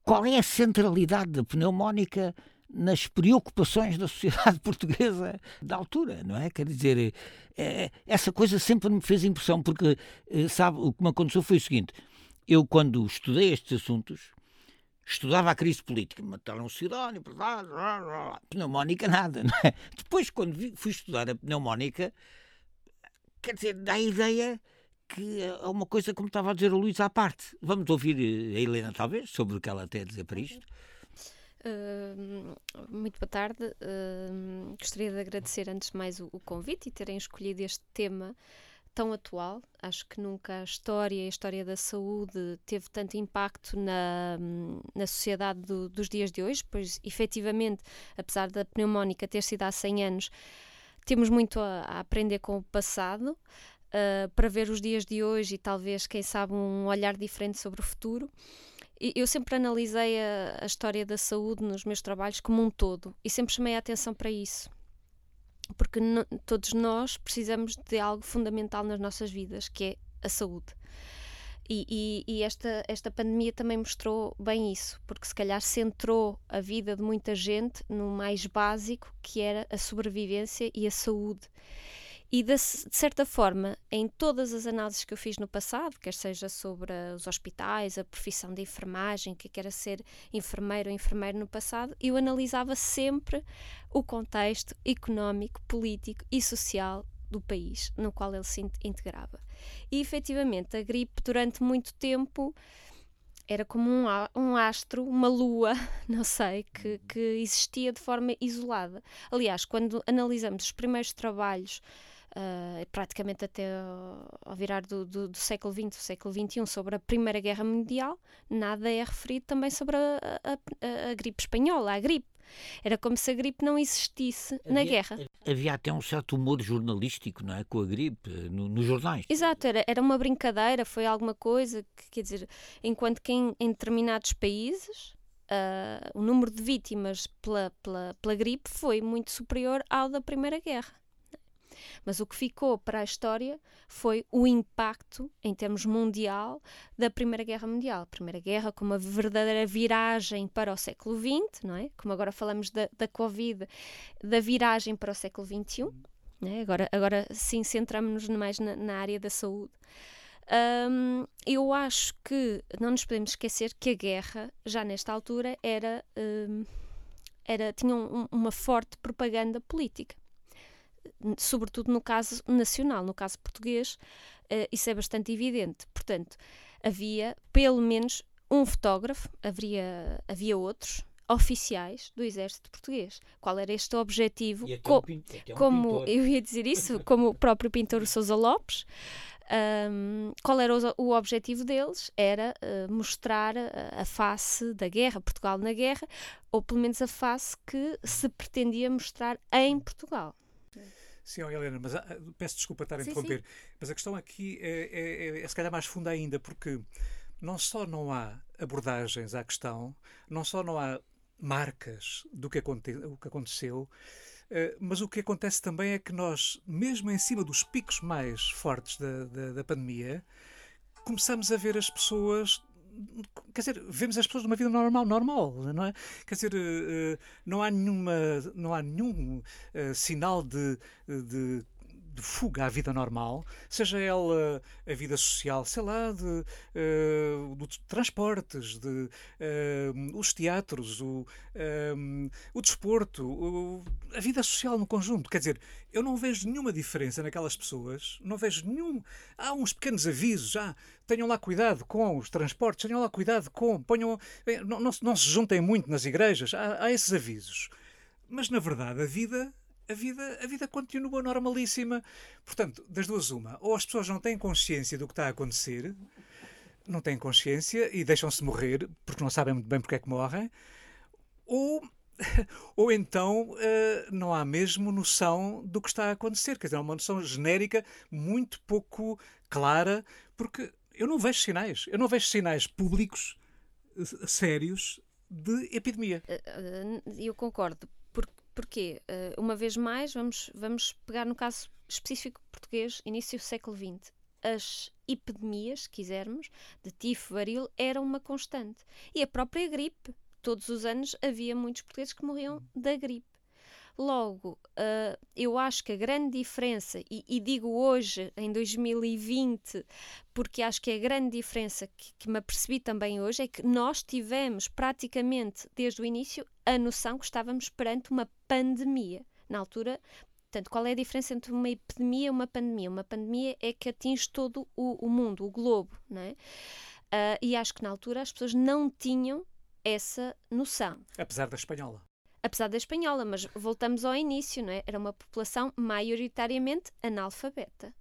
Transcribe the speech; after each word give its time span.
qual 0.04 0.26
é 0.26 0.38
a 0.38 0.44
centralidade 0.44 1.32
da 1.32 1.44
pneumónica 1.44 2.34
nas 2.70 3.08
preocupações 3.08 3.98
da 3.98 4.08
sociedade 4.08 4.60
portuguesa 4.64 5.40
da 5.62 5.76
altura, 5.76 6.24
não 6.24 6.36
é? 6.36 6.50
Quer 6.50 6.66
dizer, 6.66 7.14
é, 7.56 7.92
essa 8.06 8.32
coisa 8.32 8.60
sempre 8.60 8.90
me 8.90 9.02
fez 9.02 9.24
impressão, 9.24 9.62
porque, 9.62 9.98
eh, 10.30 10.48
sabe, 10.48 10.78
o 10.80 10.92
que 10.92 11.04
me 11.04 11.10
aconteceu 11.10 11.42
foi 11.42 11.58
o 11.58 11.62
seguinte: 11.62 11.94
eu, 12.48 12.66
quando 12.66 13.06
estudei 13.06 13.54
estes 13.54 13.82
assuntos, 13.82 14.32
estudava 15.06 15.52
a 15.52 15.56
crise 15.56 15.84
política, 15.84 16.22
mataram 16.24 16.66
o 16.66 16.70
Sidónio, 16.70 17.24
pneumónica, 18.50 19.08
nada, 19.08 19.44
não 19.46 19.54
é? 19.64 19.74
Depois, 19.96 20.30
quando 20.30 20.76
fui 20.76 20.92
estudar 20.92 21.30
a 21.30 21.36
pneumónica, 21.36 22.14
quer 23.42 23.56
dizer, 23.56 23.74
dá 23.74 23.94
a 23.94 24.02
ideia 24.02 24.60
que 25.08 25.42
é 25.42 25.54
uma 25.68 25.86
coisa, 25.86 26.14
como 26.14 26.28
estava 26.28 26.52
a 26.52 26.54
dizer 26.54 26.74
o 26.74 26.78
Luís, 26.78 27.00
à 27.00 27.10
parte. 27.10 27.58
Vamos 27.62 27.90
ouvir 27.90 28.16
a 28.18 28.60
Helena, 28.60 28.92
talvez, 28.94 29.30
sobre 29.30 29.58
o 29.58 29.62
que 29.62 29.70
ela 29.70 29.88
tem 29.88 30.02
a 30.02 30.06
dizer 30.06 30.24
para 30.26 30.40
isto. 30.40 30.66
Uh, 31.66 32.56
muito 32.90 33.20
boa 33.20 33.28
tarde. 33.28 33.64
Uh, 33.82 34.76
gostaria 34.80 35.12
de 35.12 35.20
agradecer 35.20 35.70
antes 35.70 35.92
de 35.92 35.98
mais 35.98 36.20
o, 36.20 36.30
o, 36.32 36.40
convite 36.40 36.88
e 36.88 36.92
terem 36.92 37.18
escolhido 37.18 37.62
este 37.62 37.84
tema 37.94 38.36
tão 38.94 39.12
atual. 39.12 39.62
Acho 39.82 40.06
que 40.08 40.22
nunca 40.22 40.62
a 40.62 40.64
história, 40.64 41.26
a 41.26 41.28
história 41.28 41.66
da 41.66 41.76
saúde 41.76 42.60
teve 42.66 42.90
tanto 42.90 43.18
impacto 43.18 43.78
na, 43.78 44.38
na 44.96 45.08
sociedade 45.08 45.62
do, 45.62 45.90
dos 45.90 46.08
dias 46.08 46.32
de 46.32 46.42
hoje, 46.44 46.64
pois 46.70 47.00
efetivamente, 47.04 47.84
apesar 48.18 48.50
da 48.50 48.64
pneumónica 48.64 49.28
ter 49.28 49.42
sido 49.42 49.64
há 49.64 49.72
100 49.72 50.06
anos, 50.06 50.30
temos 51.06 51.30
muito 51.30 51.60
a, 51.60 51.82
a 51.82 52.00
aprender 52.00 52.40
com 52.40 52.58
o 52.58 52.64
passado. 52.64 53.38
Uh, 53.88 54.30
para 54.36 54.50
ver 54.50 54.70
os 54.70 54.82
dias 54.82 55.06
de 55.06 55.24
hoje 55.24 55.56
e 55.56 55.58
talvez, 55.58 56.06
quem 56.06 56.22
sabe, 56.22 56.54
um 56.54 56.88
olhar 56.88 57.16
diferente 57.16 57.58
sobre 57.58 57.80
o 57.80 57.84
futuro 57.84 58.30
eu 59.00 59.28
sempre 59.28 59.56
analisei 59.56 60.20
a, 60.20 60.58
a, 60.62 60.66
história 60.66 61.06
da 61.06 61.18
saúde 61.18 61.64
nos 61.64 61.86
meus 61.86 62.02
trabalhos 62.02 62.40
como 62.40 62.64
um 62.64 62.70
todo 62.70 63.16
e 63.24 63.30
sempre 63.30 63.54
chamei 63.54 63.76
a 63.76 63.80
atenção 63.80 64.14
para 64.14 64.32
isso. 64.32 64.70
Porque 65.78 66.00
no, 66.00 66.26
todos 66.46 66.74
nós 66.74 67.18
precisamos 67.18 67.76
de 67.76 68.00
algo 68.00 68.24
fundamental 68.24 68.84
nas 68.84 69.00
nossas 69.00 69.30
vidas, 69.30 69.70
que 69.70 69.84
é 69.84 69.96
a 70.24 70.30
saúde. 70.30 70.76
E, 71.70 71.86
e, 71.90 72.38
e, 72.38 72.44
esta, 72.44 72.82
esta 72.88 73.12
pandemia 73.12 73.52
também 73.52 73.78
mostrou 73.78 74.34
bem 74.40 74.72
isso, 74.72 75.02
porque 75.06 75.28
se 75.28 75.36
calhar 75.36 75.62
centrou 75.62 76.40
a 76.48 76.62
vida 76.62 76.96
de 76.96 77.02
muita 77.02 77.36
gente 77.36 77.84
no 77.90 78.10
mais 78.10 78.46
básico, 78.46 79.14
que 79.22 79.42
era 79.42 79.68
a 79.70 79.78
sobrevivência 79.78 80.72
e 80.74 80.88
a 80.88 80.92
saúde. 80.92 81.50
E 82.30 82.44
de, 82.44 82.56
de, 82.56 82.60
certa 82.60 83.26
forma, 83.26 83.78
em 83.90 84.08
todas 84.08 84.54
as 84.54 84.68
análises 84.68 85.06
que 85.06 85.14
eu 85.14 85.18
fiz 85.18 85.38
no 85.38 85.48
passado, 85.48 85.98
quer 85.98 86.14
seja 86.14 86.50
sobre 86.50 86.92
os 87.16 87.26
hospitais, 87.26 87.98
a 87.98 88.04
profissão 88.04 88.54
de 88.54 88.62
enfermagem, 88.62 89.34
que 89.34 89.50
era 89.58 89.72
ser 89.72 90.04
enfermeiro 90.34 90.90
ou 90.90 90.96
enfermeiro 90.96 91.40
no 91.40 91.48
passado, 91.48 91.96
eu 92.02 92.18
analisava 92.18 92.76
sempre 92.76 93.44
o 93.90 94.04
contexto 94.04 94.76
económico, 94.86 95.62
político 95.68 96.26
e 96.30 96.42
social 96.42 97.06
do 97.32 97.40
país 97.40 97.94
no 97.98 98.12
qual 98.12 98.34
ele 98.34 98.44
se 98.44 98.62
integrava. 98.84 99.40
E 99.92 100.02
efetivamente, 100.02 100.76
a 100.76 100.84
gripe, 100.84 101.22
durante 101.24 101.64
muito 101.64 101.94
tempo, 101.94 102.54
era 103.48 103.64
como 103.64 103.90
um, 103.90 104.06
um 104.36 104.58
astro, 104.58 105.04
uma 105.06 105.30
lua, 105.30 105.74
não 106.08 106.24
sei, 106.24 106.64
que, 106.64 107.00
que 107.08 107.20
existia 107.20 107.94
de 107.94 108.02
forma 108.02 108.36
isolada. 108.42 109.02
Aliás, 109.32 109.64
quando 109.64 110.04
analisamos 110.06 110.66
os 110.66 110.72
primeiros 110.74 111.14
trabalhos 111.14 111.82
uh, 112.36 112.86
praticamente 112.92 113.46
até 113.46 113.68
ao 114.46 114.56
virar 114.56 114.82
do, 114.86 115.06
do, 115.06 115.28
do, 115.28 115.38
século 115.38 115.74
XX, 115.74 115.90
do 115.90 115.96
século 115.96 116.34
XXI, 116.34 116.66
sobre 116.66 116.96
a 116.96 117.00
Primeira 117.00 117.40
Guerra 117.40 117.64
Mundial, 117.64 118.20
nada 118.50 118.90
é 118.92 119.04
referido 119.04 119.46
também 119.46 119.70
sobre 119.70 119.96
a, 119.96 120.20
a, 120.44 120.54
a, 120.54 121.12
a 121.12 121.14
gripe 121.14 121.42
espanhola, 121.42 121.94
a 121.94 122.00
gripe. 122.00 122.28
Era 122.84 122.98
como 122.98 123.18
se 123.18 123.30
a 123.32 123.34
gripe 123.34 123.64
não 123.64 123.78
existisse 123.78 124.56
havia, 124.56 124.74
na 124.74 124.84
guerra. 124.84 125.20
Havia 125.46 125.74
até 125.74 125.92
um 125.92 126.02
certo 126.02 126.36
humor 126.36 126.62
jornalístico, 126.62 127.44
não 127.44 127.56
é? 127.56 127.64
Com 127.66 127.82
a 127.82 127.86
gripe, 127.86 128.30
no, 128.30 128.70
nos 128.70 128.86
jornais. 128.86 129.26
Exato, 129.28 129.68
era, 129.68 129.84
era 129.86 130.02
uma 130.02 130.18
brincadeira, 130.18 130.86
foi 130.86 131.06
alguma 131.06 131.34
coisa 131.34 131.84
que, 131.96 132.10
quer 132.10 132.22
dizer, 132.22 132.50
enquanto 132.84 133.22
que 133.22 133.34
em, 133.34 133.54
em 133.60 133.70
determinados 133.70 134.32
países 134.34 135.18
uh, 135.52 136.12
o 136.14 136.22
número 136.22 136.52
de 136.52 136.62
vítimas 136.62 137.28
pela, 137.42 137.72
pela, 137.82 138.16
pela 138.22 138.36
gripe 138.36 138.70
foi 138.70 139.02
muito 139.02 139.32
superior 139.32 139.84
ao 139.90 140.10
da 140.10 140.22
Primeira 140.22 140.60
Guerra. 140.60 140.94
Mas 142.06 142.20
o 142.20 142.26
que 142.26 142.36
ficou 142.36 142.78
para 142.78 143.00
a 143.00 143.04
história 143.04 143.60
foi 143.88 144.26
o 144.32 144.46
impacto, 144.46 145.32
em 145.44 145.54
termos 145.54 145.86
mundial, 145.86 146.62
da 146.98 147.10
Primeira 147.10 147.44
Guerra 147.44 147.68
Mundial. 147.68 148.04
A 148.04 148.06
Primeira 148.06 148.40
Guerra 148.40 148.72
como 148.72 148.92
uma 148.92 148.98
verdadeira 148.98 149.66
viragem 149.66 150.48
para 150.48 150.72
o 150.74 150.78
século 150.78 151.18
XX, 151.18 151.64
não 151.64 151.76
é? 151.76 151.90
Como 151.98 152.14
agora 152.14 152.32
falamos 152.32 152.70
da, 152.70 152.90
da 152.98 153.08
Covid, 153.08 153.68
da 154.24 154.40
viragem 154.40 154.96
para 154.96 155.12
o 155.12 155.16
século 155.16 155.48
XXI. 155.48 155.92
É? 156.46 156.62
Agora, 156.62 156.88
agora 156.92 157.26
sim, 157.32 157.64
centramos-nos 157.64 158.38
mais 158.38 158.60
na, 158.60 158.76
na, 158.76 158.98
área 158.98 159.20
da 159.20 159.30
saúde. 159.30 159.72
Um, 160.90 161.26
eu 161.46 161.74
acho 161.74 162.14
que 162.24 162.64
não 162.80 162.92
nos 162.92 163.04
podemos 163.04 163.32
esquecer 163.32 163.74
que 163.80 163.90
a 163.90 163.94
guerra, 163.96 164.54
já 164.66 164.84
nesta 164.84 165.12
altura, 165.12 165.58
era, 165.64 166.06
um, 166.16 166.64
era 167.44 167.74
tinha 167.74 167.96
um, 167.96 168.28
uma 168.32 168.52
forte 168.52 168.98
propaganda 168.98 169.60
política 169.62 170.16
sobretudo 171.38 171.92
no 171.92 172.02
caso 172.02 172.42
nacional, 172.48 173.04
no 173.04 173.14
caso 173.14 173.40
português, 173.40 173.98
uh, 174.46 174.68
isso 174.72 174.90
é 174.90 174.94
bastante 174.94 175.32
evidente. 175.32 175.88
Portanto, 175.94 176.38
havia 176.84 177.36
pelo 177.52 177.82
menos 177.82 178.24
um 178.50 178.66
fotógrafo, 178.66 179.30
havia, 179.44 180.24
havia 180.28 180.58
outros, 180.58 181.04
oficiais 181.30 182.12
do 182.16 182.24
exército 182.24 182.72
português. 182.72 183.20
Qual 183.42 183.60
era 183.60 183.74
este 183.74 183.96
objetivo? 183.96 184.66
Co 184.82 185.04
um 185.10 185.56
como 185.56 186.04
eu 186.06 186.26
ia 186.26 186.42
dizer 186.42 186.66
isso, 186.66 187.02
como 187.04 187.28
o 187.28 187.36
próprio 187.36 187.70
pintor 187.70 188.06
Sousa 188.08 188.36
Lopes. 188.36 188.86
Um, 189.50 190.34
qual 190.44 190.60
era 190.60 190.74
o, 190.76 190.94
o, 190.98 191.16
objetivo 191.16 191.64
deles? 191.64 192.12
Era 192.18 192.54
uh, 192.62 192.92
mostrar 192.92 193.58
a, 193.58 194.02
a, 194.02 194.06
face 194.06 194.74
da 194.74 194.90
guerra, 194.90 195.22
Portugal 195.22 195.58
na 195.58 195.72
guerra, 195.72 196.06
ou 196.52 196.62
pelo 196.62 196.82
menos 196.82 197.02
a 197.02 197.08
face 197.08 197.56
que 197.66 197.98
se 198.04 198.28
pretendia 198.28 198.90
mostrar 198.90 199.40
em 199.54 199.80
Portugal. 199.80 200.36
Sim, 201.28 201.44
oh, 201.44 201.52
Helena, 201.52 201.78
mas 201.78 201.94
ah, 201.94 202.06
peço 202.38 202.56
desculpa 202.56 202.84
estar 202.86 203.02
a 203.02 203.04
interromper, 203.04 203.40
sim. 203.40 203.74
mas 203.82 203.90
a 203.90 203.94
questão 203.94 204.16
aqui 204.16 204.58
é, 204.62 204.70
é, 204.70 205.28
é, 205.28 205.42
é 205.42 205.48
se 205.48 205.54
calhar 205.54 205.70
mais 205.70 205.86
funda 205.86 206.10
ainda, 206.10 206.40
porque 206.40 206.80
não 207.42 207.58
só 207.58 207.86
não 207.86 208.14
há 208.14 208.40
abordagens 208.58 209.36
à 209.36 209.44
questão, 209.44 209.94
não 210.30 210.46
só 210.46 210.64
não 210.64 210.80
há 210.80 211.02
marcas 211.38 212.26
do 212.32 212.50
que, 212.50 212.60
aconte 212.60 212.96
o 212.96 213.18
que 213.18 213.28
aconteceu, 213.28 213.90
Uh, 214.50 214.72
mas 214.80 215.02
o 215.02 215.10
que 215.10 215.20
acontece 215.20 215.62
também 215.62 215.92
é 215.92 216.00
que 216.00 216.14
nós, 216.14 216.62
mesmo 216.66 217.12
em 217.12 217.18
cima 217.18 217.44
dos 217.44 217.64
picos 217.64 218.00
mais 218.00 218.50
fortes 218.52 218.96
da, 218.98 219.26
da, 219.26 219.52
da 219.52 219.62
pandemia, 219.62 220.24
começamos 221.04 221.52
a 221.52 221.58
ver 221.58 221.78
as 221.78 221.90
pessoas 221.90 222.64
quer 223.54 223.62
dizer, 223.62 223.84
vemos 223.90 224.18
as 224.18 224.28
pessoas 224.28 224.44
numa 224.44 224.56
vida 224.56 224.70
normal, 224.70 225.06
normal, 225.06 225.54
não 225.74 225.86
é? 225.86 225.94
Quer 226.26 226.36
dizer, 226.36 226.54
eh, 226.54 227.14
eh, 227.14 227.18
não 227.46 227.62
há 227.62 227.72
nenhuma, 227.72 228.14
não 228.56 228.74
há 228.74 228.82
nenhum 228.82 229.38
uh, 229.38 229.96
sinal 229.96 230.44
de, 230.44 230.78
de 231.08 231.66
de 232.18 232.24
fuga 232.24 232.66
à 232.66 232.70
vida 232.70 232.92
normal, 232.92 233.46
seja 233.70 234.00
ela 234.00 234.60
a 234.88 234.94
vida 234.94 235.16
social, 235.16 235.64
sei 235.64 235.84
lá, 235.84 236.12
de, 236.12 236.24
uh, 236.24 237.68
de 237.68 237.80
transportes, 237.82 238.80
de 238.80 238.88
uh, 238.88 240.18
os 240.18 240.34
teatros, 240.34 241.00
o, 241.00 241.20
uh, 241.22 242.32
o 242.56 242.62
desporto, 242.62 243.86
a 244.16 244.20
vida 244.20 244.42
social 244.42 244.80
no 244.80 244.88
conjunto. 244.88 245.30
Quer 245.30 245.38
dizer, 245.38 245.60
eu 245.94 246.02
não 246.02 246.18
vejo 246.18 246.50
nenhuma 246.50 246.74
diferença 246.74 247.22
naquelas 247.22 247.56
pessoas, 247.56 248.18
não 248.24 248.36
vejo 248.36 248.68
nenhum. 248.68 249.04
Há 249.38 249.54
uns 249.54 249.72
pequenos 249.72 250.08
avisos, 250.08 250.52
já. 250.52 250.76
Tenham 251.06 251.28
lá 251.28 251.38
cuidado 251.38 251.86
com 251.86 252.18
os 252.18 252.32
transportes, 252.32 252.88
tenham 252.88 253.00
lá 253.00 253.10
cuidado 253.10 253.52
com. 253.52 253.82
Ponham, 253.82 254.20
não, 254.66 254.80
não, 254.80 254.92
não 255.04 255.16
se 255.16 255.30
juntem 255.30 255.62
muito 255.62 255.88
nas 255.90 256.04
igrejas, 256.04 256.54
há, 256.56 256.86
há 256.86 256.92
esses 256.92 257.14
avisos. 257.14 257.70
Mas 258.28 258.50
na 258.50 258.60
verdade, 258.60 259.02
a 259.02 259.06
vida 259.06 259.54
a 259.90 259.94
vida, 259.94 260.40
a 260.42 260.48
vida 260.48 260.68
continua 260.68 261.22
normalíssima. 261.22 262.04
Portanto, 262.46 262.86
das 262.90 263.08
duas, 263.08 263.32
uma. 263.32 263.58
Ou 263.62 263.76
as 263.76 263.86
pessoas 263.86 264.08
não 264.08 264.20
têm 264.20 264.38
consciência 264.38 264.98
do 264.98 265.08
que 265.08 265.14
está 265.14 265.28
a 265.28 265.30
acontecer, 265.30 265.96
não 266.86 267.02
têm 267.02 267.18
consciência 267.18 267.96
e 267.96 268.04
deixam-se 268.04 268.44
morrer 268.44 268.90
porque 269.06 269.24
não 269.24 269.30
sabem 269.30 269.54
muito 269.54 269.68
bem 269.68 269.80
porque 269.80 269.96
é 269.96 270.00
que 270.00 270.10
morrem, 270.10 270.52
ou, 271.46 271.82
ou 272.76 272.92
então 272.92 273.50
uh, 273.52 273.56
não 274.12 274.34
há 274.34 274.44
mesmo 274.44 274.92
noção 274.92 275.64
do 275.66 275.82
que 275.82 275.90
está 275.90 276.06
a 276.06 276.12
acontecer. 276.12 276.58
Quer 276.58 276.68
dizer, 276.68 276.78
é 276.78 276.80
uma 276.80 276.96
noção 276.96 277.22
genérica 277.24 277.84
muito 278.12 278.62
pouco 278.62 279.20
clara, 279.50 280.04
porque 280.36 280.72
eu 280.94 281.08
não 281.08 281.18
vejo 281.18 281.40
sinais. 281.40 281.86
Eu 281.88 282.00
não 282.00 282.08
vejo 282.08 282.28
sinais 282.28 282.68
públicos 282.68 283.38
uh, 283.96 284.28
sérios 284.28 285.00
de 285.30 285.76
epidemia. 285.76 286.24
Eh, 286.28 287.02
eu 287.18 287.36
concordo 287.36 287.88
Porquê? 288.58 289.00
Uh, 289.08 289.40
uma 289.40 289.56
vez 289.56 289.78
mais, 289.78 290.16
vamos, 290.16 290.50
vamos 290.56 290.92
pegar 291.06 291.28
no 291.28 291.36
caso 291.36 291.70
específico 291.88 292.42
português, 292.52 293.04
início 293.06 293.38
do 293.38 293.42
século 293.44 293.78
XX. 293.78 294.12
As 294.42 294.92
epidemias, 295.08 295.84
se 295.84 295.90
quisermos, 295.92 296.50
de 296.82 296.90
tifo, 296.90 297.36
varil, 297.36 297.70
eram 297.78 298.02
uma 298.02 298.20
constante. 298.20 298.84
E 299.14 299.22
a 299.22 299.28
própria 299.28 299.68
gripe. 299.68 300.16
Todos 300.42 300.70
os 300.70 300.86
anos 300.86 301.16
havia 301.22 301.56
muitos 301.56 301.84
portugueses 301.84 302.14
que 302.14 302.26
morriam 302.26 302.60
da 302.76 302.96
gripe. 302.96 303.28
Logo, 303.96 304.58
uh, 304.72 305.26
eu 305.36 305.56
acho 305.58 305.84
que 305.84 305.92
a 305.92 305.96
grande 305.96 306.40
diferença, 306.40 307.00
e, 307.12 307.24
e, 307.28 307.40
digo 307.40 307.68
hoje, 307.68 308.34
em 308.38 308.52
2020, 308.52 309.86
porque 310.34 310.64
acho 310.64 310.82
que 310.82 310.92
a 310.92 310.98
grande 310.98 311.38
diferença 311.38 311.88
que, 311.96 312.12
que 312.18 312.30
me 312.30 312.40
apercebi 312.40 312.80
também 312.80 313.22
hoje, 313.22 313.44
é 313.44 313.48
que 313.48 313.66
nós 313.66 314.02
tivemos 314.02 314.68
praticamente 314.68 315.68
desde 315.76 316.02
o 316.02 316.06
início 316.06 316.44
a 316.66 316.78
noção 316.78 317.18
que 317.18 317.26
estávamos 317.26 317.70
perante 317.70 318.12
uma 318.12 318.28
pandemia. 318.48 319.26
Na 319.50 319.60
altura, 319.60 320.00
Portanto, 320.50 320.70
qual 320.70 320.86
é 320.86 320.92
a 320.92 320.96
diferença 320.96 321.34
entre 321.34 321.52
uma 321.52 321.70
epidemia 321.70 322.28
e 322.28 322.30
uma 322.30 322.48
pandemia? 322.48 322.90
Uma 322.90 323.04
pandemia 323.04 323.58
é 323.62 323.74
que 323.74 323.90
atinge 323.90 324.30
todo 324.30 324.66
o, 324.78 325.06
o 325.06 325.10
mundo, 325.10 325.46
o 325.46 325.52
globo, 325.52 325.96
não 326.10 326.22
é? 326.22 326.32
Uh, 326.32 327.38
e 327.42 327.54
acho 327.54 327.74
que 327.74 327.84
na 327.84 327.90
altura 327.90 328.22
as 328.22 328.32
pessoas 328.32 328.54
não 328.54 328.90
tinham 328.90 329.46
essa 329.84 330.36
noção. 330.50 331.00
Apesar 331.18 331.48
da 331.48 331.56
espanhola 331.56 332.02
apesar 332.48 332.70
da 332.70 332.78
espanhola, 332.78 333.26
mas 333.26 333.46
voltamos 333.54 334.06
ao 334.06 334.16
início, 334.16 334.64
não 334.64 334.72
é? 334.72 334.84
Era 334.88 334.98
uma 334.98 335.14
população 335.14 335.72
maioritariamente 335.76 336.92
analfabeta. 337.04 337.94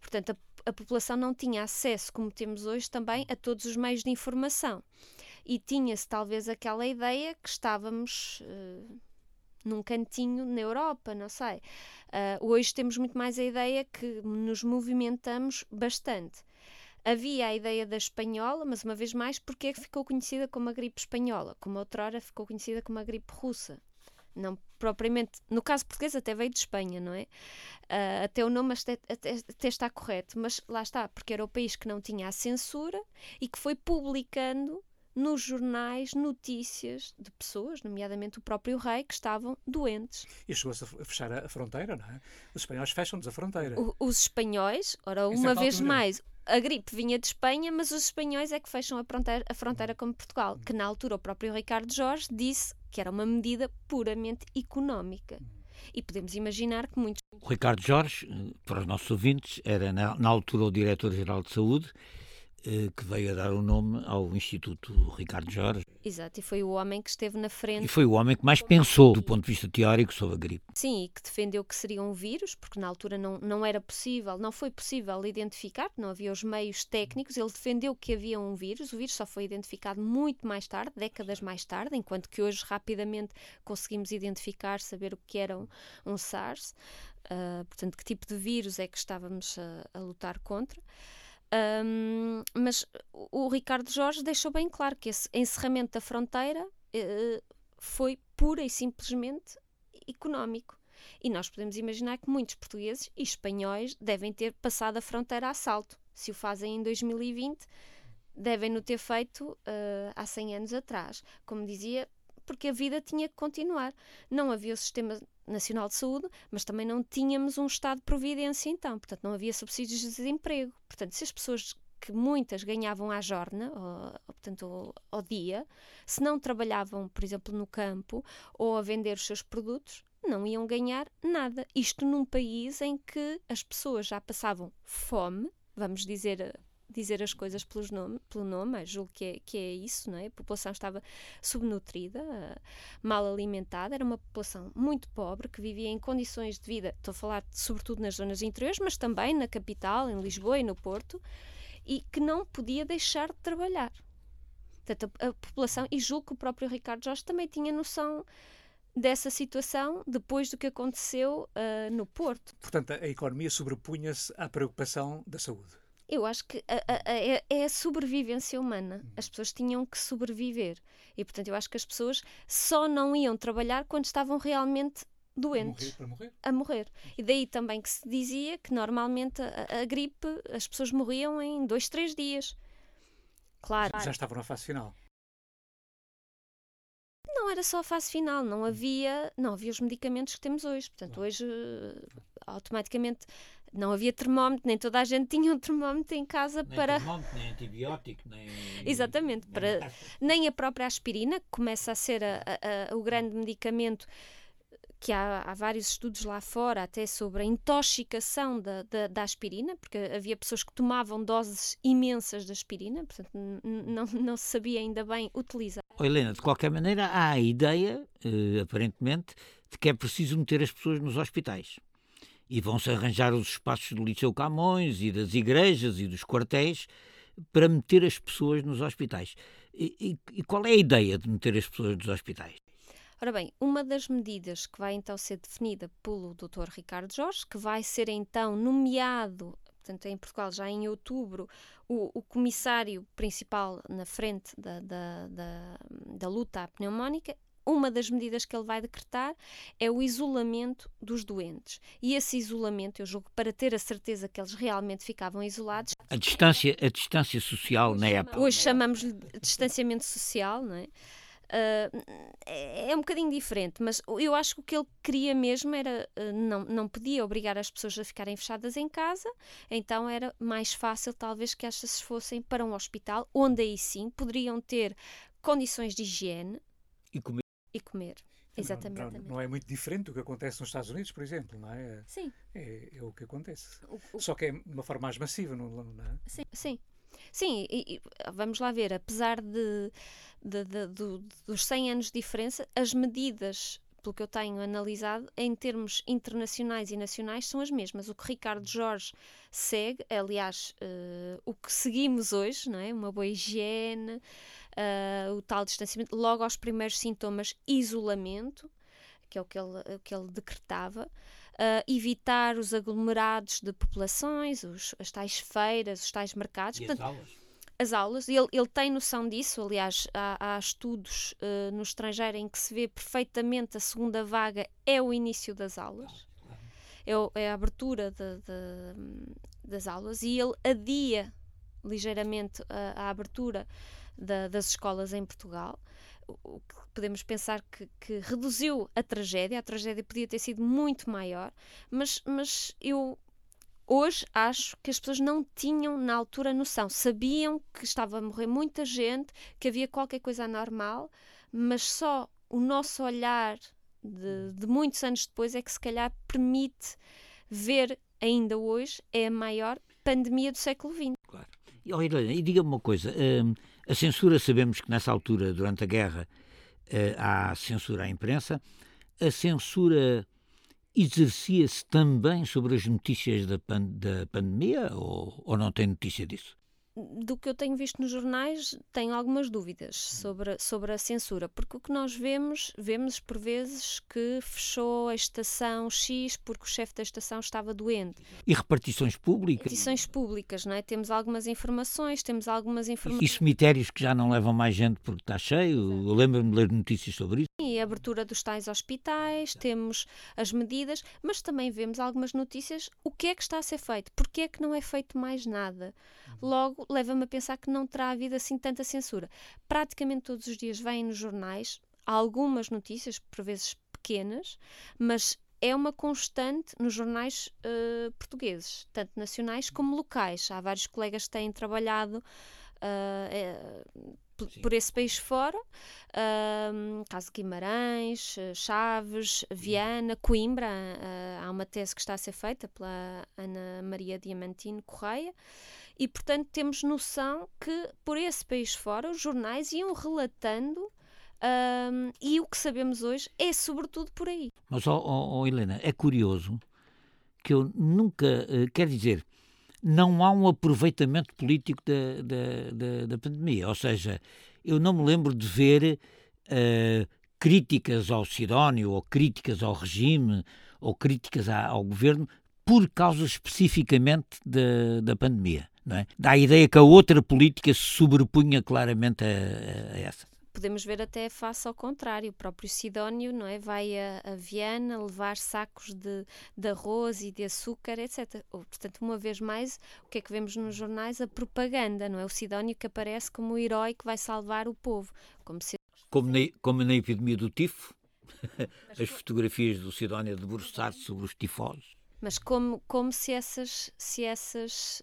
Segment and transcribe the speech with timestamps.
[0.00, 4.02] Portanto, a, a população não tinha acesso, como temos hoje também, a todos os meios
[4.02, 4.82] de informação.
[5.44, 9.00] E tinha-se talvez aquela ideia que estávamos uh,
[9.64, 11.56] num cantinho na Europa, não sei.
[12.08, 16.42] Uh, hoje temos muito mais a ideia que nos movimentamos bastante.
[17.04, 20.68] Havia a ideia da espanhola, mas uma vez mais, porque é que ficou conhecida como
[20.68, 21.56] a gripe espanhola?
[21.60, 23.78] Como outrora ficou conhecida como a gripe russa.
[24.34, 27.22] Não propriamente, no caso português até veio de Espanha, não é?
[27.84, 31.48] Uh, até o nome até, até, até, está correto, mas lá está, porque era o
[31.48, 33.00] país que não tinha a censura
[33.40, 34.82] e que foi publicando
[35.14, 40.26] nos jornais notícias de pessoas, nomeadamente o próprio rei, que estavam doentes.
[40.48, 42.20] E chegou-se a fechar a fronteira, não é?
[42.54, 43.80] Os espanhóis fecham-nos a fronteira.
[43.80, 48.52] O, os espanhóis, ora, uma vez mais, a gripe vinha de Espanha, mas os espanhóis
[48.52, 51.92] é que fecham a fronteira, a fronteira com Portugal, que na altura o próprio Ricardo
[51.92, 55.38] Jorge disse que era uma medida puramente económica.
[55.92, 57.20] E podemos imaginar que muitos.
[57.32, 61.50] O Ricardo Jorge, eh, para os nossos ouvintes, era na, na altura o diretor-geral de
[61.50, 61.92] saúde
[62.62, 65.84] que veio a dar o nome ao Instituto Ricardo Jorge.
[66.04, 67.84] Exato, e foi o homem que esteve na frente.
[67.84, 70.64] E foi o homem que mais pensou, do ponto de vista teórico, sobre a gripe.
[70.74, 74.38] Sim, e que defendeu que seria um vírus, porque na altura não, não era possível,
[74.38, 77.36] não foi possível identificar, não havia os meios técnicos.
[77.36, 81.40] Ele defendeu que havia um vírus, o vírus só foi identificado muito mais tarde, décadas
[81.40, 83.32] mais tarde, enquanto que hoje rapidamente
[83.64, 85.66] conseguimos identificar, saber o que era um,
[86.06, 86.74] um SARS,
[87.26, 90.80] uh, portanto, que tipo de vírus é que estávamos a, a lutar contra.
[91.54, 97.42] Um, mas o Ricardo Jorge deixou bem claro que esse encerramento da fronteira uh,
[97.76, 99.58] foi pura e simplesmente
[100.08, 100.78] económico.
[101.22, 105.54] E nós podemos imaginar que muitos portugueses e espanhóis devem ter passado a fronteira a
[105.54, 105.98] salto.
[106.14, 107.66] Se o fazem em 2020,
[108.34, 111.22] devem-no ter feito uh, há 100 anos atrás.
[111.44, 112.08] Como dizia,
[112.52, 113.94] porque a vida tinha que continuar.
[114.30, 118.68] Não havia o sistema nacional de saúde, mas também não tínhamos um estado de providência
[118.68, 120.72] então, portanto não havia subsídios de desemprego.
[120.86, 125.66] Portanto, se as pessoas que muitas ganhavam à jorna, ou, portanto, ao, ao dia,
[126.04, 130.66] se não trabalhavam, por exemplo, no campo ou a vender os seus produtos, não iam
[130.66, 131.66] ganhar nada.
[131.74, 136.60] Isto num país em que as pessoas já passavam fome, vamos dizer
[136.92, 140.18] dizer as coisas pelos nome, pelo nome, mas julgo que é, que é isso, não
[140.18, 140.26] é?
[140.26, 141.02] A população estava
[141.40, 142.20] subnutrida,
[143.02, 147.14] mal alimentada, era uma população muito pobre, que vivia em condições de vida, estou a
[147.14, 151.20] falar sobretudo nas zonas interiores, mas também na capital, em Lisboa e no Porto,
[151.86, 153.92] e que não podia deixar de trabalhar.
[154.84, 158.24] Portanto, a, a população, e julgo que o próprio Ricardo Jorge também tinha noção
[158.94, 162.54] dessa situação depois do que aconteceu uh, no Porto.
[162.60, 165.81] Portanto, a economia sobrepunha-se à preocupação da saúde.
[166.12, 169.02] Eu acho que a, a, a, é, é a sobrevivência humana.
[169.16, 170.76] As pessoas tinham que sobreviver.
[171.16, 175.98] E, portanto, eu acho que as pessoas só não iam trabalhar quando estavam realmente doentes.
[175.98, 176.32] A morrer, morrer.
[176.42, 176.92] A morrer.
[177.16, 181.64] E daí também que se dizia que normalmente a, a, gripe, as pessoas morriam em
[181.64, 182.58] dois, três dias.
[183.62, 183.98] Claro.
[183.98, 184.94] Já estavam na fase final.
[187.26, 190.90] Não era só a fase final, não havia, não havia os medicamentos que temos hoje.
[190.90, 191.46] Portanto, hoje
[192.46, 193.26] automaticamente
[193.72, 196.98] não havia termómetro, nem toda a gente tinha um termómetro em casa nem para.
[196.98, 198.46] Termómetro, nem antibiótico, nem.
[198.84, 199.92] Exatamente, nem, para...
[200.20, 204.06] nem a própria aspirina, que começa a ser a, a, a, o grande medicamento
[205.02, 209.76] que há, há, vários estudos lá fora até sobre a intoxicação da, da, da, aspirina,
[209.76, 215.04] porque havia pessoas que tomavam doses imensas de aspirina, portanto não, não se sabia ainda
[215.04, 215.82] bem utilizar.
[215.98, 219.34] Oh, Helena, de qualquer maneira há a ideia, eh, aparentemente,
[219.68, 221.80] de que é preciso meter as pessoas nos hospitais
[222.52, 226.86] e vão-se arranjar os espaços do Liceu Camões e das igrejas e dos quartéis
[227.50, 229.34] para meter as pessoas nos hospitais.
[229.72, 232.56] E, e, e, qual é a ideia de meter as pessoas nos hospitais?
[233.22, 236.68] Ora bem, uma das medidas que vai então ser definida pelo Dr.
[236.76, 241.48] Ricardo Jorge, que vai ser então nomeado, portanto em Portugal já em outubro,
[241.88, 245.78] o, o comissário principal na frente da, da, da,
[246.18, 247.34] da luta à pneumónica,
[247.64, 249.34] uma das medidas que ele vai decretar
[249.78, 251.80] é o isolamento dos doentes.
[252.00, 255.94] E esse isolamento, eu julgo, para ter a certeza que eles realmente ficavam isolados.
[256.10, 258.40] A distância, a distância social na época.
[258.40, 260.86] Hoje chamamos-lhe distanciamento social, não é?
[261.52, 262.02] Uh,
[262.46, 266.32] é um bocadinho diferente, mas eu acho que o que ele queria mesmo era uh,
[266.32, 269.30] não, não podia obrigar as pessoas a ficarem fechadas em casa,
[269.70, 274.62] então era mais fácil, talvez, que estas fossem para um hospital, onde aí sim poderiam
[274.62, 274.96] ter
[275.42, 276.58] condições de higiene
[277.12, 277.41] e comer.
[277.72, 278.16] E comer.
[278.56, 279.00] Exatamente.
[279.00, 281.72] Não, não, não, é muito diferente do que acontece nos Estados Unidos, por exemplo, não
[281.72, 282.02] é?
[282.06, 282.30] Sim.
[282.54, 283.80] É, é o que acontece.
[283.86, 284.20] O, o...
[284.20, 286.18] Só que é de uma forma mais massiva, não, não é?
[286.26, 286.78] Sim, sim.
[287.30, 288.00] Sim, e, e,
[288.32, 289.92] vamos lá ver, apesar de,
[290.42, 295.30] de, de, de, dos 100 anos de diferença, as medidas, pelo que eu tenho analisado,
[295.36, 298.08] em termos internacionais e nacionais, são as mesmas.
[298.08, 299.12] O que Ricardo Jorge
[299.50, 302.92] segue, aliás, uh, o que seguimos hoje, não é?
[302.92, 304.20] uma boa higiene,
[304.76, 308.70] uh, o tal distanciamento, logo aos primeiros sintomas, isolamento,
[309.28, 311.08] que é o que ele, que ele decretava
[311.54, 316.80] uh, evitar os aglomerados de populações, os, as tais feiras, os tais mercados.
[316.80, 317.42] E Portanto, as aulas?
[317.78, 322.48] As aulas, ele, ele tem noção disso, aliás, há, há estudos uh, no estrangeiro em
[322.48, 326.26] que se vê perfeitamente a segunda vaga é o início das aulas,
[327.04, 330.22] é, é a abertura de, de, das aulas.
[330.22, 331.32] E ele adia
[331.84, 333.66] ligeiramente a, a abertura
[334.16, 335.78] da, das escolas em Portugal
[336.42, 339.58] o que podemos pensar que, que, reduziu a tragédia.
[339.58, 341.52] A tragédia podia ter sido muito maior,
[341.90, 343.18] mas, mas eu
[343.86, 346.88] hoje acho que as pessoas não tinham na altura noção.
[346.88, 351.10] Sabiam que estava a morrer muita gente, que havia qualquer coisa anormal,
[351.50, 353.58] mas só o nosso olhar
[354.02, 356.96] de, de muitos anos depois é que se calhar permite
[357.50, 361.14] ver ainda hoje é a maior pandemia do século XX.
[361.26, 361.46] Claro.
[361.84, 363.10] E, oh, e diga-me uma coisa.
[363.10, 363.54] Hum,
[363.88, 366.28] a censura, sabemos que nessa altura, durante a guerra,
[366.88, 368.60] uh, há censura à imprensa.
[369.20, 370.26] A censura
[370.94, 376.56] exercia-se também sobre as notícias da, pan da pandemia ou, ou não tem notícia disso?
[376.94, 381.76] Do que eu tenho visto nos jornais, tenho algumas dúvidas sobre, sobre a censura, porque
[381.76, 386.94] o que nós vemos, vemos por vezes que fechou a estação X porque o chefe
[386.94, 388.20] da estação estava doente.
[388.46, 389.64] E repartições públicas?
[389.64, 390.82] Repartições públicas, não é?
[390.82, 393.30] Temos algumas informações, temos algumas informações.
[393.30, 395.78] E cemitérios que já não levam mais gente porque está cheio?
[395.78, 397.48] Eu lembro-me de ler notícias sobre isso.
[397.60, 402.90] E a abertura dos tais hospitais, temos as medidas, mas também vemos algumas notícias.
[403.02, 404.12] O que é que está a ser feito?
[404.12, 405.94] Porquê é que não é feito mais nada?
[406.40, 409.28] Logo, leva-me a pensar que não terá havido assim tanta censura.
[409.68, 414.58] Praticamente todos os dias vêm nos jornais algumas notícias, por vezes pequenas,
[414.98, 420.50] mas é uma constante nos jornais uh, portugueses, tanto nacionais como locais.
[420.50, 424.16] Há vários colegas que têm trabalhado uh,
[424.62, 432.00] por esse país fora, uh, caso Guimarães, Chaves, Viana, Coimbra, uh, há uma tese que
[432.00, 435.34] está a ser feita pela Ana Maria Diamantino Correia,
[435.98, 442.40] e, portanto, temos noção que por esse país fora os jornais iam relatando um, e
[442.40, 444.50] o que sabemos hoje é sobretudo por aí.
[444.70, 446.58] Mas, oh, oh Helena, é curioso
[447.42, 449.24] que eu nunca, uh, quer dizer,
[449.82, 453.68] não há um aproveitamento político da, da, da, da, pandemia.
[453.68, 454.20] Ou seja,
[454.64, 455.98] eu não me lembro de ver
[456.48, 457.06] uh,
[457.38, 460.44] críticas ao Sidónio, ou críticas ao regime,
[460.80, 462.28] ou críticas ao governo
[462.64, 465.68] por causa especificamente da, da pandemia.
[465.84, 466.06] Não é?
[466.16, 470.31] Dá a ideia que a outra política se sobrepunha claramente a, a essa
[470.62, 472.30] podemos ver até face ao contrário.
[472.30, 473.58] O próprio Sidónio não é?
[473.58, 476.24] vai a, a Viana levar sacos de,
[476.56, 478.44] de arroz e de açúcar, etc.
[478.52, 481.20] Ou, portanto, uma vez mais, o que é que vemos nos jornais?
[481.20, 482.24] A propaganda, não é?
[482.24, 485.12] O Sidónio que aparece como o herói que vai salvar o povo.
[485.44, 485.74] Como, se...
[486.08, 487.92] como, na, como na epidemia do tifo,
[489.00, 495.02] as fotografias do Sidónio debruçar-se sobre os tifosos mas como, como se essas, se, essas,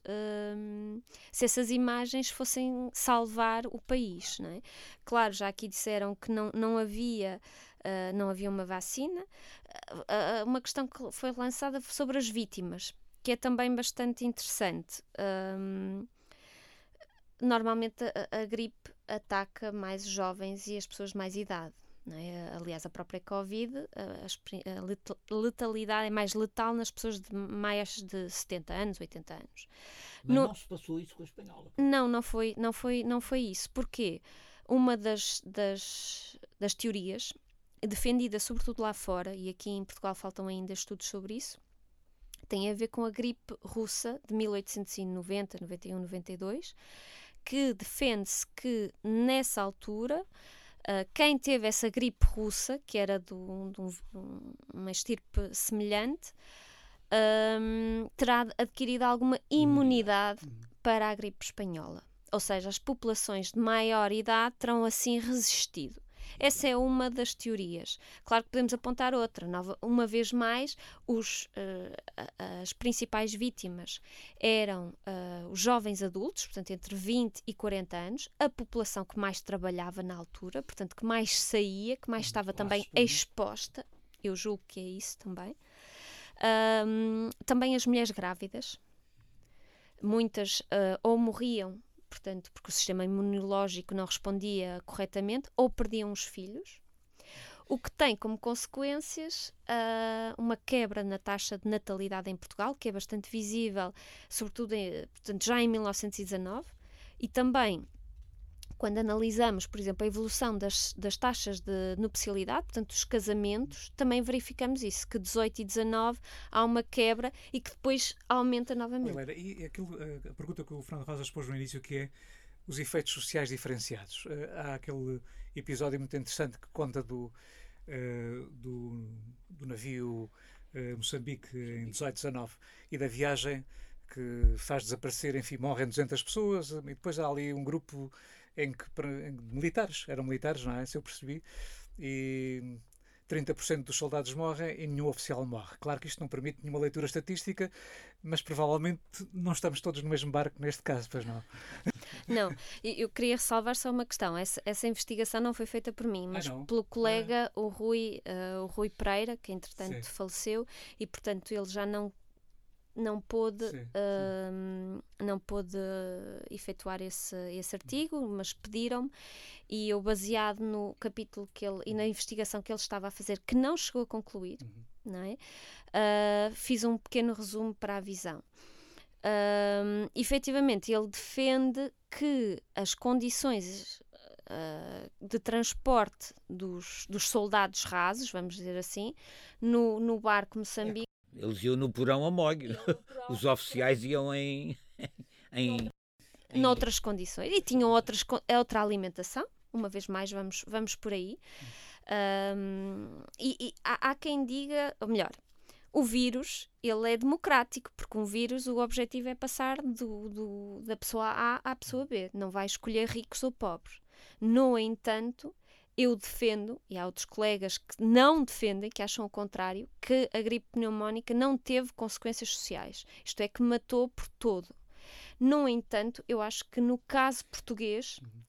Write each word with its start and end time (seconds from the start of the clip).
hum, 0.55 1.01
se 1.34 1.43
essas 1.43 1.69
imagens 1.69 2.29
fossem 2.29 2.89
salvar 2.93 3.67
o 3.67 3.82
país. 3.82 4.39
Não 4.39 4.49
é? 4.49 4.62
Claro, 5.03 5.34
já 5.34 5.49
aqui 5.49 5.67
disseram 5.67 6.15
que 6.15 6.32
não, 6.32 6.49
não, 6.55 6.77
havia, 6.77 7.41
uh, 7.79 8.15
não 8.15 8.29
havia 8.29 8.49
uma 8.49 8.65
vacina. 8.65 9.21
Uh, 9.91 10.45
uma 10.45 10.62
questão 10.62 10.88
que 10.88 11.12
foi 11.12 11.34
lançada 11.34 11.82
sobre 11.82 12.17
as 12.17 12.29
vítimas, 12.29 12.95
que 13.21 13.34
é 13.34 13.36
também 13.36 13.75
bastante 13.75 14.25
interessante. 14.25 15.03
Um, 15.19 16.08
normalmente 17.41 18.05
a, 18.05 18.43
a 18.43 18.45
gripe 18.45 18.93
ataca 19.10 19.73
mais 19.73 20.05
jovens 20.05 20.67
e 20.67 20.77
as 20.77 20.88
pessoas 20.88 21.13
mais 21.13 21.36
idade. 21.36 21.75
É? 22.13 22.56
Aliás, 22.56 22.86
a 22.86 22.89
própria 22.89 23.19
Covid, 23.19 23.78
a, 23.95 25.32
a, 25.32 25.36
letalidade 25.36 26.08
é 26.08 26.10
mais 26.10 26.34
letal 26.34 26.74
nas 26.74 26.91
pessoas 26.91 27.19
de 27.19 27.34
mais 27.36 28.02
de 28.02 28.30
70 28.30 28.74
anos, 28.74 29.00
80 29.00 29.34
anos. 29.34 29.67
Mas 30.24 30.36
no, 30.36 30.48
não 30.48 30.56
se 30.56 30.67
passou 30.67 31.00
isso 31.00 31.15
com 31.15 31.24
a 31.24 31.26
espanhola? 31.26 31.72
Não, 31.78 32.08
não 32.08 32.22
foi, 32.22 32.54
não 32.58 32.74
foi, 32.74 33.04
não 33.04 33.22
foi 33.22 33.41
isso. 33.41 33.69
Porquê? 33.72 34.22
Uma 34.67 34.95
das, 34.95 35.41
das, 35.45 36.38
das 36.60 36.74
teorias, 36.74 37.34
defendida 37.82 38.39
sobretudo 38.39 38.82
lá 38.82 38.93
fora, 38.93 39.34
e 39.34 39.50
aqui 39.50 39.69
em 39.69 39.84
Portugal 39.84 40.13
faltam 40.13 40.48
ainda 40.48 40.74
estudos 40.74 41.08
sobre 41.08 41.36
isso, 41.36 41.60
tem 42.48 42.69
a 42.69 42.74
ver 42.74 42.88
com 42.88 43.04
a 43.04 43.10
gripe 43.10 43.56
russa 43.63 44.19
de 44.28 44.34
1890, 44.34 45.58
91, 45.62 46.00
92, 46.00 46.76
que 47.45 47.74
defende-se 47.74 48.45
que 48.56 48.93
nessa 49.04 49.62
altura 49.62 50.26
Uh, 50.88 51.08
quem 51.13 51.38
teve 51.38 51.68
essa 51.68 51.89
gripe 51.89 52.26
russa, 52.26 52.80
que 52.86 52.98
era 52.98 53.20
de, 53.20 53.34
um, 53.34 53.72
de 53.72 53.82
um, 53.82 54.54
uma 54.74 54.92
estirpe 54.92 55.54
semelhante, 55.54 56.34
um, 57.62 58.08
terá 58.15 58.48
adquirido 58.58 59.04
alguma 59.04 59.39
imunidade 59.50 60.46
uhum. 60.46 60.52
para 60.82 61.10
a 61.10 61.15
gripe 61.15 61.46
espanhola. 61.46 62.04
Ou 62.32 62.39
seja, 62.39 62.70
as 62.70 62.78
populações 62.78 63.52
de 63.52 63.60
maior 63.60 64.12
idade 64.12 64.56
terão 64.58 64.86
assim 64.86 65.20
resistido. 65.20 66.00
Essa 66.38 66.68
é 66.68 66.78
uma 66.78 67.10
das 67.10 67.34
teorias. 67.34 68.00
Claro 68.24 68.44
que 68.44 68.50
podemos 68.50 68.74
apontar 68.74 69.13
outra. 69.13 69.48
Nova, 69.48 69.78
uma 69.82 70.06
vez 70.06 70.32
mais, 70.32 70.78
os, 71.08 71.46
uh, 71.56 72.62
as 72.62 72.74
principais 72.74 73.34
vítimas 73.34 74.02
eram 74.39 74.89
uh, 74.89 75.50
os 75.50 75.60
jovens 75.60 76.04
adultos, 76.04 76.46
portanto, 76.46 76.72
entre 76.72 76.96
20 76.96 77.42
e 77.48 77.54
40 77.54 77.98
anos, 77.98 78.30
a 78.38 78.50
população 78.50 79.06
que 79.06 79.18
mais 79.18 79.42
trabalhava 79.42 80.04
na 80.04 80.15
altura, 80.15 80.62
portanto, 80.62 80.96
que 80.96 81.06
mais 81.06 81.39
saía, 81.39 81.98
que 81.98 82.10
mais 82.10 82.26
estava 82.26 82.54
também 82.54 82.86
exposta. 82.94 83.86
Eu 84.24 84.36
julgo 84.36 84.63
que 84.68 84.80
é 84.80 84.84
isso 84.84 85.18
também. 85.18 85.56
Um, 86.86 87.30
também 87.46 87.76
as 87.76 87.86
mulheres 87.86 88.12
grávidas. 88.12 88.80
Muitas 90.02 90.62
uh, 90.62 90.98
ou 91.04 91.18
morriam, 91.18 91.78
portanto, 92.10 92.52
porque 92.54 92.69
o 92.69 92.72
sistema 92.72 93.06
imunológico 93.06 93.93
não 93.93 94.06
respondia 94.06 94.82
corretamente, 94.86 95.50
ou 95.56 95.69
perdiam 95.69 96.12
os 96.12 96.24
filhos. 96.24 96.82
O 97.67 97.78
que 97.78 97.91
tem 97.91 98.15
como 98.15 98.36
consequências 98.36 99.54
uh, 99.69 100.41
uma 100.41 100.58
quebra 100.58 101.04
na 101.04 101.19
taxa 101.19 101.56
de 101.58 101.69
natalidade 101.69 102.30
em 102.30 102.36
Portugal, 102.36 102.74
que 102.74 102.89
é 102.89 102.91
bastante 102.91 103.30
visível, 103.30 103.93
sobretudo 104.28 104.74
em, 104.74 105.06
portanto, 105.08 105.45
já 105.45 105.62
em 105.62 105.67
1919, 105.67 106.67
e 107.19 107.28
também 107.28 107.88
quando 108.80 108.98
analisamos, 108.98 109.68
por 109.68 109.78
exemplo, 109.78 110.06
a 110.06 110.08
evolução 110.08 110.58
das, 110.58 110.94
das 110.94 111.18
taxas 111.18 111.60
de 111.60 111.98
nupcialidade, 111.98 112.63
portanto, 112.63 112.88
dos 112.88 113.04
casamentos, 113.04 113.92
também 113.96 114.22
verificamos 114.22 114.82
isso, 114.82 115.06
que 115.06 115.20
18 115.20 115.62
e 115.62 115.65
19 115.65 116.18
há 116.50 116.63
uma 116.63 116.82
quebra 116.82 117.32
e 117.52 117.60
que 117.60 117.72
depois 117.72 118.15
aumenta 118.28 118.74
novamente. 118.74 119.12
Helena, 119.12 119.34
e 119.34 119.65
aquilo, 119.65 119.96
a 120.28 120.34
pergunta 120.34 120.63
que 120.63 120.74
o 120.74 120.82
Fernando 120.82 121.08
Rosa 121.08 121.30
pôs 121.34 121.50
no 121.50 121.56
início, 121.58 121.82
que 121.82 121.98
é 121.98 122.10
os 122.65 122.80
efeitos 122.80 123.12
sociais 123.12 123.50
diferenciados. 123.50 124.24
Eh, 124.30 124.54
há 124.56 124.76
aquele 124.76 125.20
episódio 125.54 126.00
muito 126.00 126.15
interessante 126.15 126.58
que 126.58 126.68
conta 126.72 127.04
do, 127.04 127.30
eh, 127.86 128.46
do, 128.52 129.06
do 129.50 129.65
navio 129.65 130.32
eh, 130.74 130.96
Moçambique 130.96 131.58
em 131.58 131.89
18, 131.89 132.15
19 132.15 132.56
e 132.89 132.98
da 132.98 133.08
viagem 133.08 133.65
que 134.08 134.56
faz 134.58 134.84
desaparecer, 134.84 135.36
enfim, 135.36 135.58
morrem 135.58 135.88
200 135.88 136.24
pessoas 136.24 136.72
e 136.72 136.82
depois 136.82 137.20
há 137.20 137.28
ali 137.28 137.54
um 137.54 137.63
grupo 137.63 138.12
em 138.57 138.71
que 138.71 138.85
em, 139.03 139.38
militares, 139.53 140.05
eram 140.07 140.23
militares, 140.23 140.65
não 140.65 140.75
é? 140.75 140.85
Se 140.85 140.97
eu 140.97 141.01
percebi, 141.01 141.43
e 141.97 142.79
30% 143.29 143.83
dos 143.83 143.95
soldados 143.95 144.33
morrem 144.33 144.75
e 144.81 144.88
nenhum 144.88 145.07
oficial 145.07 145.45
morre. 145.45 145.77
Claro 145.79 145.99
que 145.99 146.07
isto 146.07 146.19
não 146.19 146.27
permite 146.27 146.57
nenhuma 146.63 146.79
leitura 146.79 147.05
estatística, 147.05 147.71
mas 148.23 148.41
provavelmente 148.41 149.01
não 149.31 149.51
estamos 149.51 149.79
todos 149.79 150.01
no 150.01 150.09
mesmo 150.09 150.31
barco 150.31 150.59
neste 150.59 150.81
caso, 150.81 151.07
pois 151.09 151.23
não? 151.23 151.43
Não, 152.27 152.55
eu 152.83 153.09
queria 153.09 153.35
ressalvar 153.35 153.75
só 153.75 153.91
uma 153.91 154.05
questão. 154.05 154.38
Essa, 154.38 154.62
essa 154.65 154.88
investigação 154.88 155.39
não 155.39 155.53
foi 155.53 155.65
feita 155.65 155.93
por 155.93 156.07
mim, 156.07 156.27
mas 156.27 156.47
ah, 156.47 156.63
pelo 156.67 156.83
colega, 156.83 157.51
ah. 157.55 157.59
o, 157.59 157.67
Rui, 157.67 158.21
uh, 158.25 158.63
o 158.63 158.65
Rui 158.65 158.89
Pereira, 158.89 159.38
que 159.38 159.51
entretanto 159.51 160.03
Sim. 160.05 160.12
faleceu, 160.12 160.67
e 160.99 161.05
portanto 161.05 161.51
ele 161.51 161.65
já 161.65 161.85
não 161.85 162.12
não 162.99 163.21
pôde, 163.21 163.69
sim, 163.69 163.83
uh, 163.83 165.03
não 165.23 165.39
pôde 165.39 165.77
efetuar 166.49 167.01
esse, 167.01 167.35
esse 167.51 167.75
artigo, 167.75 168.27
mas 168.27 168.53
pediram-me 168.53 169.12
e 169.69 169.88
eu, 169.89 170.01
baseado 170.01 170.62
no 170.62 170.95
capítulo 170.99 171.47
que 171.53 171.65
ele 171.65 171.81
e 171.85 171.93
na 171.93 172.07
investigação 172.07 172.62
que 172.62 172.71
ele 172.71 172.79
estava 172.79 173.07
a 173.07 173.12
fazer, 173.12 173.39
que 173.45 173.55
não 173.55 173.77
chegou 173.77 174.01
a 174.01 174.07
concluir, 174.07 174.57
uhum. 174.62 175.13
não 175.13 175.19
é? 175.19 175.38
Uh, 175.89 176.55
fiz 176.55 176.83
um 176.83 176.97
pequeno 176.97 177.33
resumo 177.33 177.73
para 177.75 177.97
a 177.97 177.99
visão. 177.99 178.39
Uh, 179.19 180.09
efetivamente, 180.15 180.91
ele 180.91 181.07
defende 181.07 181.93
que 182.09 182.62
as 182.73 182.95
condições 182.95 183.99
uh, 183.99 185.09
de 185.21 185.38
transporte 185.39 186.33
dos, 186.49 187.05
dos 187.07 187.29
soldados 187.29 187.83
rasos, 187.83 188.31
vamos 188.31 188.55
dizer 188.55 188.77
assim, 188.77 189.13
no, 189.62 189.99
no 189.99 190.19
barco 190.19 190.57
Moçambique 190.57 191.09
eles 191.39 191.63
iam 191.63 191.75
no 191.75 191.91
porão 191.91 192.25
a 192.25 192.32
molho. 192.32 192.78
Os 193.30 193.45
oficiais 193.45 194.04
iam 194.04 194.34
em. 194.34 194.78
em, 195.54 195.89
em... 196.54 196.62
Noutras 196.62 196.99
condições. 196.99 197.52
E 197.52 197.62
tinham 197.62 197.89
outras, 197.89 198.23
outra 198.58 198.82
alimentação. 198.82 199.45
Uma 199.71 199.88
vez 199.88 200.08
mais, 200.08 200.32
vamos, 200.32 200.65
vamos 200.67 200.95
por 200.95 201.13
aí. 201.13 201.38
Um, 202.56 203.21
e, 203.39 203.56
e 203.60 203.73
há, 203.84 204.10
há, 204.10 204.15
quem 204.15 204.43
diga, 204.43 204.95
ou 204.99 205.08
melhor, 205.08 205.30
o 205.93 206.04
vírus 206.04 206.69
ele 206.82 207.13
é 207.13 207.17
democrático, 207.17 207.91
porque 207.95 208.17
um 208.17 208.25
vírus 208.25 208.67
o 208.67 208.80
objetivo 208.80 209.30
é 209.30 209.36
passar 209.36 209.78
do, 209.82 210.28
do, 210.30 210.82
da 210.84 210.97
pessoa 210.97 211.28
A 211.28 211.62
à 211.63 211.75
pessoa 211.75 212.06
B, 212.06 212.32
não 212.34 212.49
vai 212.49 212.65
escolher 212.65 213.08
ricos 213.08 213.43
ou 213.43 213.52
pobres. 213.52 214.02
No 214.41 214.78
entanto, 214.78 215.56
eu 215.97 216.15
defendo, 216.15 216.80
e 216.89 216.97
há 216.97 217.06
outros 217.06 217.25
colegas 217.25 217.78
que 217.78 218.02
não 218.02 218.43
defendem, 218.43 218.89
que 218.89 219.02
acham 219.02 219.25
o 219.25 219.30
contrário, 219.30 219.89
que 220.02 220.30
a 220.34 220.41
gripe 220.41 220.67
pneumónica 220.71 221.34
não 221.34 221.58
teve 221.58 221.91
consequências 221.93 222.49
sociais. 222.49 223.06
Isto 223.23 223.41
é, 223.41 223.47
que 223.47 223.62
matou 223.62 224.08
por 224.08 224.28
todo. 224.39 224.73
No 225.39 225.67
entanto, 225.67 226.23
eu 226.28 226.41
acho 226.41 226.65
que 226.69 226.80
no 226.80 226.97
caso 226.97 227.45
português, 227.45 228.19
uhum. 228.21 228.41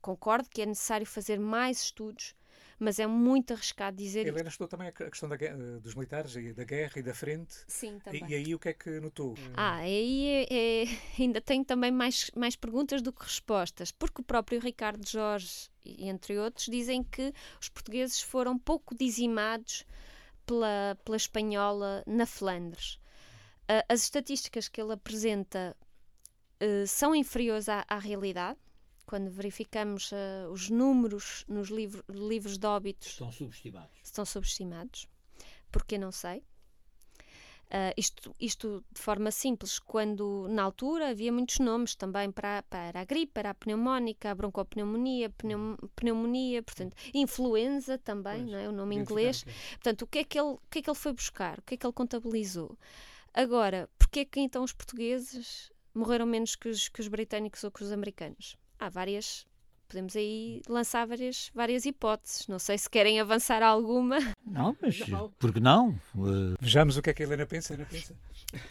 concordo 0.00 0.48
que 0.48 0.62
é 0.62 0.66
necessário 0.66 1.06
fazer 1.06 1.38
mais 1.38 1.82
estudos 1.82 2.34
mas 2.82 2.98
é 2.98 3.06
muito 3.06 3.52
arriscado 3.52 3.96
dizer. 3.96 4.26
Helena 4.26 4.48
estudou 4.48 4.66
também 4.66 4.88
a 4.88 4.92
questão 4.92 5.28
da, 5.28 5.36
dos 5.80 5.94
militares, 5.94 6.34
e 6.34 6.52
da 6.52 6.64
guerra 6.64 6.92
e 6.96 7.02
da 7.02 7.14
frente. 7.14 7.54
Sim, 7.68 8.00
também. 8.00 8.24
E, 8.26 8.32
e 8.32 8.34
aí 8.34 8.54
o 8.54 8.58
que 8.58 8.70
é 8.70 8.72
que 8.72 8.98
notou? 8.98 9.36
Ah, 9.54 9.76
aí 9.76 10.46
é, 10.50 10.82
é, 10.82 10.84
ainda 11.18 11.40
tenho 11.40 11.64
também 11.64 11.92
mais, 11.92 12.30
mais 12.34 12.56
perguntas 12.56 13.00
do 13.00 13.12
que 13.12 13.22
respostas, 13.22 13.92
porque 13.92 14.20
o 14.20 14.24
próprio 14.24 14.60
Ricardo 14.60 15.08
Jorge, 15.08 15.70
entre 15.86 16.36
outros, 16.36 16.66
dizem 16.66 17.04
que 17.04 17.32
os 17.60 17.68
portugueses 17.68 18.20
foram 18.20 18.58
pouco 18.58 18.96
dizimados 18.96 19.84
pela, 20.44 20.98
pela 21.04 21.16
espanhola 21.16 22.02
na 22.04 22.26
Flandres. 22.26 22.94
Uh, 23.70 23.86
as 23.88 24.02
estatísticas 24.02 24.68
que 24.68 24.80
ele 24.80 24.92
apresenta 24.92 25.76
uh, 26.60 26.86
são 26.88 27.14
inferiores 27.14 27.68
à, 27.68 27.84
à 27.88 27.98
realidade 27.98 28.58
quando 29.12 29.30
verificamos 29.30 30.10
uh, 30.10 30.50
os 30.50 30.70
números 30.70 31.44
nos 31.46 31.68
livro, 31.68 32.02
livros 32.08 32.56
de 32.56 32.66
óbitos. 32.66 33.08
Estão 33.08 33.30
subestimados. 33.30 33.98
Estão 34.02 34.24
subestimados. 34.24 35.06
Porque 35.70 35.98
não 35.98 36.10
sei. 36.10 36.38
Uh, 36.38 37.92
isto, 37.94 38.34
isto 38.40 38.82
de 38.90 38.98
forma 38.98 39.30
simples, 39.30 39.78
quando 39.78 40.48
na 40.48 40.62
altura 40.62 41.10
havia 41.10 41.30
muitos 41.30 41.58
nomes 41.58 41.94
também 41.94 42.32
para, 42.32 42.62
para 42.62 43.00
a 43.00 43.04
gripe, 43.04 43.34
para 43.34 43.50
a 43.50 43.54
pneumónica, 43.54 44.30
a 44.30 44.34
broncopneumonia, 44.34 45.28
pneum, 45.28 45.76
pneumonia, 45.94 46.62
portanto, 46.62 46.96
influenza 47.12 47.98
também, 47.98 48.44
pois, 48.44 48.50
não 48.50 48.58
é? 48.58 48.66
o 48.66 48.72
nome 48.72 48.96
inglês. 48.96 49.44
Portanto, 49.72 50.02
o 50.02 50.06
que, 50.06 50.20
é 50.20 50.24
que 50.24 50.40
ele, 50.40 50.52
o 50.52 50.60
que 50.70 50.78
é 50.78 50.82
que 50.82 50.88
ele 50.88 50.98
foi 50.98 51.12
buscar? 51.12 51.58
O 51.58 51.62
que 51.62 51.74
é 51.74 51.76
que 51.76 51.84
ele 51.84 51.92
contabilizou? 51.92 52.78
Agora, 53.34 53.90
porquê 53.98 54.20
é 54.20 54.24
que 54.24 54.40
então 54.40 54.64
os 54.64 54.72
portugueses 54.72 55.70
morreram 55.94 56.24
menos 56.24 56.56
que 56.56 56.70
os, 56.70 56.88
que 56.88 57.02
os 57.02 57.08
britânicos 57.08 57.62
ou 57.62 57.70
que 57.70 57.82
os 57.84 57.92
americanos? 57.92 58.56
Há 58.86 58.88
várias 58.88 59.46
podemos 59.92 60.16
aí 60.16 60.62
lançar 60.66 61.06
várias, 61.06 61.50
várias 61.54 61.84
hipóteses. 61.84 62.46
Não 62.48 62.58
sei 62.58 62.78
se 62.78 62.88
querem 62.88 63.20
avançar 63.20 63.62
alguma. 63.62 64.18
Não, 64.44 64.74
mas 64.80 64.98
porque 65.38 65.60
não? 65.60 65.90
Uh... 66.14 66.56
Vejamos 66.58 66.96
o 66.96 67.02
que 67.02 67.10
é 67.10 67.14
que 67.14 67.22
a 67.22 67.26
Helena 67.26 67.44
pensa. 67.44 67.74
Helena 67.74 67.88
pensa. 67.90 68.16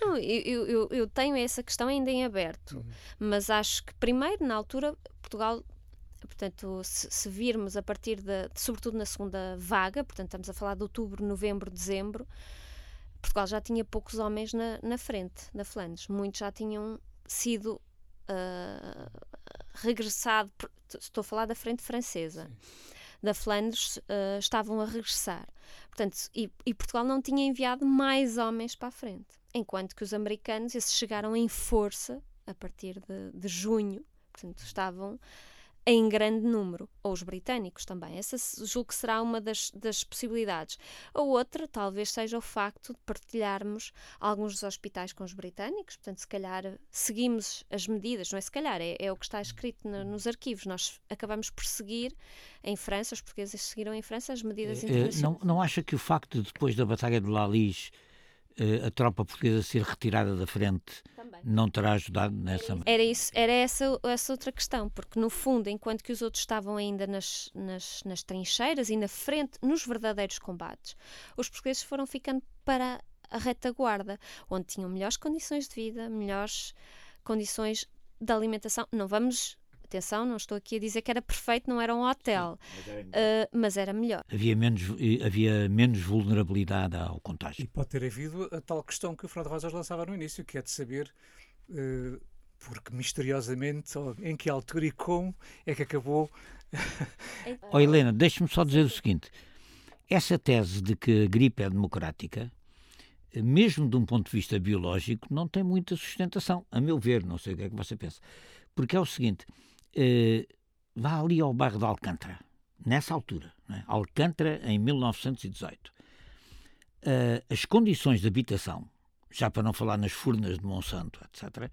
Não, 0.02 0.18
eu, 0.18 0.66
eu, 0.68 0.88
eu, 0.90 1.08
tenho 1.08 1.36
essa 1.36 1.64
questão 1.64 1.88
ainda 1.88 2.10
em 2.12 2.24
aberto, 2.24 2.78
uhum. 2.78 2.86
mas 3.20 3.50
acho 3.50 3.84
que 3.84 3.94
primeiro, 3.96 4.46
na 4.46 4.56
altura, 4.56 4.96
Portugal. 5.22 5.64
Portanto, 6.20 6.82
se, 6.84 7.08
se 7.10 7.30
virmos 7.30 7.76
a 7.76 7.82
partir 7.82 8.22
de, 8.22 8.48
sobretudo 8.54 8.96
na 8.96 9.06
segunda 9.06 9.56
vaga, 9.58 10.04
portanto, 10.04 10.28
estamos 10.28 10.50
a 10.50 10.54
falar 10.54 10.76
de 10.76 10.84
outubro, 10.84 11.26
novembro, 11.26 11.70
dezembro, 11.70 12.28
Portugal 13.20 13.48
já 13.48 13.60
tinha 13.60 13.84
poucos 13.84 14.20
homens 14.20 14.54
na, 14.54 14.80
na 14.84 15.00
frente, 15.00 15.46
na 15.52 15.64
Flandres. 15.64 16.08
Muitos 16.08 16.40
já 16.40 16.52
tinham 16.52 17.00
sido 17.26 17.82
uh, 18.30 19.30
regressado, 19.82 20.52
estou 21.00 21.22
a 21.22 21.24
falar 21.24 21.46
da 21.46 21.56
frente 21.56 21.82
francesa, 21.82 22.46
Sim. 22.46 22.96
da 23.22 23.34
Flandres, 23.34 23.98
uh, 23.98 24.40
estavam 24.40 24.80
a 24.80 24.86
regressar. 24.86 25.48
Portanto, 25.88 26.18
e, 26.36 26.50
e, 26.66 26.74
Portugal 26.74 27.04
não 27.04 27.22
tinha 27.22 27.46
enviado 27.46 27.86
mais 27.86 28.38
homens 28.38 28.76
para 28.76 28.90
a 28.90 28.92
frente. 28.92 29.40
Enquanto 29.54 29.96
que 29.96 30.04
os 30.04 30.14
americanos, 30.14 30.76
esses 30.76 30.94
chegaram 30.94 31.36
em 31.36 31.48
força 31.48 32.22
a 32.48 32.54
partir 32.54 33.00
de, 33.00 33.32
de 33.34 33.48
junho, 33.48 34.06
portanto, 34.32 34.60
estavam 34.60 35.20
em 35.86 36.08
grande 36.08 36.46
número, 36.46 36.88
ou 37.02 37.12
os 37.12 37.24
britânicos 37.24 37.86
também. 37.86 38.18
Essa 38.18 38.38
julgo 38.66 38.90
que 38.90 38.96
será 38.96 39.22
uma 39.22 39.42
das, 39.42 39.72
das 39.72 40.04
possibilidades. 40.04 40.78
A 41.14 41.22
outra 41.22 41.68
talvez 41.68 42.12
seja 42.12 42.38
o 42.38 42.42
facto 42.42 42.94
de 42.94 43.00
partilharmos 43.06 43.92
alguns 44.20 44.54
dos 44.54 44.64
hospitais 44.64 45.12
com 45.12 45.24
os 45.24 45.34
britânicos, 45.34 45.96
portanto, 45.96 46.20
se 46.20 46.28
calhar 46.28 46.78
seguimos 46.90 47.64
as 47.70 47.88
medidas, 47.88 48.32
não 48.32 48.38
é 48.38 48.42
se 48.42 48.52
calhar, 48.52 48.80
é, 48.80 48.96
é 49.00 49.12
o 49.12 49.18
que 49.18 49.26
está 49.26 49.42
escrito 49.42 49.88
no, 49.88 50.04
nos 50.04 50.28
arquivos. 50.28 50.66
Nós 50.66 51.00
acabamos 51.10 51.50
por 51.50 51.66
seguir 51.66 52.16
em 52.64 52.76
França, 52.76 53.16
os 53.16 53.22
portugueses 53.22 53.62
seguiram 53.62 53.94
em 53.94 54.02
França 54.02 54.34
as 54.34 54.44
medidas 54.44 54.84
internacionais. 54.84 55.22
Não, 55.22 55.40
não 55.44 55.62
acha 55.62 55.82
que 55.82 55.96
o 55.96 56.00
facto 56.00 56.42
de 56.42 56.52
depois 56.54 56.76
da 56.76 56.86
Batalha 56.86 57.20
de 57.20 57.28
Lalis 57.28 57.92
eh, 57.94 58.11
a 58.86 58.92
tropa 58.92 59.26
portuguesa 59.26 59.64
ser 59.64 59.84
retirada 59.84 60.36
da 60.36 60.46
frente 60.46 61.04
Também. 61.16 61.42
não 61.44 61.70
terá 61.70 61.94
ajudado 61.94 62.36
nessa 62.36 62.78
era 62.86 63.04
isso 63.04 63.32
era 63.34 63.52
essa 63.52 64.00
essa 64.04 64.34
outra 64.34 64.52
questão 64.52 64.90
porque 64.90 65.20
no 65.20 65.30
fundo 65.30 65.70
enquanto 65.70 66.04
que 66.04 66.12
os 66.12 66.22
outros 66.22 66.42
estavam 66.42 66.78
ainda 66.78 67.08
nas, 67.08 67.50
nas, 67.54 68.04
nas 68.06 68.24
trincheiras 68.24 68.90
e 68.90 68.98
na 68.98 69.08
frente 69.08 69.58
nos 69.62 69.86
verdadeiros 69.86 70.40
combates 70.40 70.96
os 71.38 71.50
portugueses 71.50 71.84
foram 71.84 72.06
ficando 72.06 72.44
para 72.66 73.02
a 73.30 73.38
retaguarda 73.38 74.20
onde 74.50 74.66
tinham 74.66 74.90
melhores 74.90 75.18
condições 75.18 75.68
de 75.68 75.76
vida 75.76 76.10
melhores 76.10 76.74
condições 77.24 77.88
de 78.20 78.34
alimentação 78.34 78.88
não 78.92 79.08
vamos 79.08 79.58
Atenção, 79.92 80.26
não 80.26 80.38
estou 80.38 80.58
aqui 80.58 80.78
a 80.78 80.80
dizer 80.80 81.02
que 81.02 81.12
era 81.12 81.22
perfeito, 81.22 81.70
não 81.70 81.82
era 81.82 81.94
um 81.94 82.10
hotel, 82.10 82.58
Sim, 82.62 82.76
mas, 82.76 82.88
era 82.88 83.04
uh, 83.04 83.58
mas, 83.58 83.78
era 83.78 83.94
melhor. 83.94 84.24
Havia 84.32 84.56
menos, 84.56 84.84
havia 85.26 85.68
menos 85.68 86.00
vulnerabilidade 86.00 86.96
ao 86.96 87.20
contágio. 87.20 87.62
E 87.62 87.68
pode 87.68 87.90
ter 87.90 88.06
havido 88.06 88.48
a 88.54 88.62
tal 88.62 88.82
questão 88.84 89.14
que 89.14 89.26
o 89.26 89.28
Fernando 89.28 89.52
Rosas 89.52 89.74
lançava 89.74 90.06
no 90.06 90.16
início, 90.16 90.46
que 90.46 90.58
é 90.58 90.62
de 90.62 90.72
saber. 90.72 91.14
Uh, 91.70 92.22
porque 92.58 92.94
misteriosamente, 92.94 93.92
em 94.22 94.38
que 94.38 94.50
altura 94.50 94.86
e 94.86 94.92
como 94.92 95.36
é 95.66 95.76
que 95.76 95.84
acabou. 95.84 96.32
oh, 97.72 97.80
Helena, 97.80 98.14
deixe-me 98.14 98.48
só 98.48 98.64
dizer 98.64 98.86
o 98.86 98.90
seguinte: 98.90 99.30
essa 100.10 100.40
tese 100.40 100.82
de 100.82 100.96
que 100.96 101.26
a 101.26 101.28
gripe 101.28 101.64
é 101.64 101.70
democrática, 101.70 102.50
mesmo 103.36 103.90
de 103.90 103.98
um 103.98 104.06
ponto 104.06 104.30
de 104.30 104.38
vista 104.38 104.60
biológico, 104.60 105.28
não 105.34 105.48
tem 105.48 105.64
muita 105.64 105.96
sustentação, 105.96 106.66
a 106.72 106.80
meu 106.80 107.00
ver, 107.00 107.26
não 107.26 107.38
sei 107.38 107.54
o 107.54 107.58
que 107.58 107.64
é 107.64 107.70
que 107.70 107.76
você 107.76 107.96
pensa. 107.96 108.22
Porque 108.76 108.96
é 108.96 109.00
o 109.00 109.06
seguinte: 109.06 109.46
uh, 109.96 110.54
vá 110.96 111.20
ali 111.20 111.40
ao 111.40 111.54
bairro 111.54 111.78
de 111.78 111.86
Alcântara, 111.86 112.40
nessa 112.86 113.14
altura, 113.14 113.54
é? 113.70 113.84
Alcântara 113.88 114.62
em 114.64 114.78
1918. 114.78 115.88
Uh, 115.88 115.92
eh, 117.04 117.44
as 117.50 117.66
condições 117.66 118.22
de 118.22 118.28
habitação, 118.28 118.88
já 119.32 119.50
para 119.50 119.64
não 119.64 119.74
falar 119.74 119.98
nas 119.98 120.12
furnas 120.12 120.60
de 120.60 120.66
Monsanto, 120.66 121.20
etc., 121.24 121.72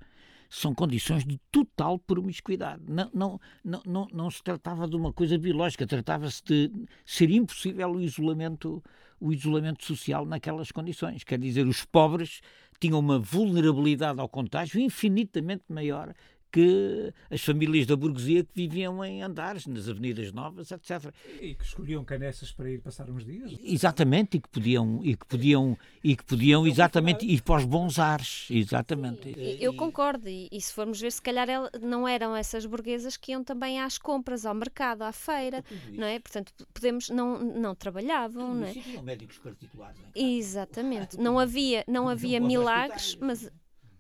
são 0.49 0.75
condições 0.75 1.25
de 1.25 1.39
total 1.53 1.99
promiscuidade. 1.99 2.83
Não, 2.89 3.11
não, 3.13 3.41
não, 3.63 3.83
não, 3.85 4.09
não 4.13 4.31
se 4.31 4.43
tratava 4.43 4.89
de 4.89 4.97
uma 4.97 5.13
coisa 5.13 5.37
biológica, 5.37 5.87
tratava-se 5.87 6.43
de 6.43 6.73
ser 7.05 7.31
impossível 7.31 7.91
o 7.91 8.01
isolamento, 8.01 8.83
o 9.21 9.33
isolamento 9.33 9.85
social 9.85 10.25
naquelas 10.25 10.73
condições. 10.73 11.23
Quer 11.23 11.39
dizer, 11.39 11.67
os 11.67 11.85
pobres 11.85 12.41
tinham 12.81 12.99
uma 12.99 13.19
vulnerabilidade 13.19 14.21
ao 14.21 14.29
contágio 14.29 14.81
infinitamente 14.81 15.65
maior 15.69 16.15
que 16.51 17.13
as 17.31 17.41
famílias 17.43 17.87
da 17.87 17.97
burguesia 17.97 18.43
que 18.43 18.51
viviam 18.55 19.05
em 19.05 19.23
andares, 19.23 19.67
nas 19.67 19.89
avenidas 19.89 20.33
novas, 20.33 20.71
etc. 20.71 21.13
E 21.41 21.55
que 21.55 21.65
escolhiam 21.65 22.05
canessas 22.05 22.53
para 22.53 22.71
ir 22.71 22.81
passar 22.81 23.11
uns 23.11 23.25
dias. 23.25 23.55
Exatamente, 23.63 24.37
e 24.37 24.41
que 24.41 24.49
podiam, 24.49 25.01
e 25.03 25.17
que 25.17 25.27
podiam, 25.27 25.77
e 26.03 26.17
que 26.17 26.25
podiam 26.25 26.67
exatamente 26.67 27.27
ir 27.27 27.43
para 27.43 27.57
os 27.57 27.65
bons 27.65 27.99
ares, 27.99 28.47
exatamente. 28.51 29.35
Sim, 29.35 29.57
eu 29.61 29.75
concordo, 29.75 30.29
e, 30.29 30.49
e, 30.51 30.61
se 30.61 30.73
formos 30.73 31.01
ver, 31.01 31.13
se 31.13 31.23
calhar 31.23 31.49
não 31.81 32.07
eram 32.07 32.35
essas 32.35 32.65
burguesas 32.65 33.17
que 33.17 33.33
iam 33.33 33.45
também 33.45 33.81
às 33.81 33.99
compras, 33.99 34.47
ao 34.47 34.55
mercado, 34.55 35.03
à 35.03 35.13
feira, 35.13 35.65
não 35.93 36.07
é? 36.07 36.19
Portanto, 36.19 36.53
podemos, 36.73 37.11
não, 37.11 37.39
não 37.39 37.75
trabalhavam, 37.75 38.55
não 38.55 38.67
é? 38.67 39.03
médicos 39.03 39.39
particulares. 39.39 39.99
Exatamente, 40.15 41.19
não 41.19 41.39
havia, 41.39 41.85
não 41.87 42.09
havia 42.09 42.41
milagres, 42.41 43.17
mas 43.21 43.51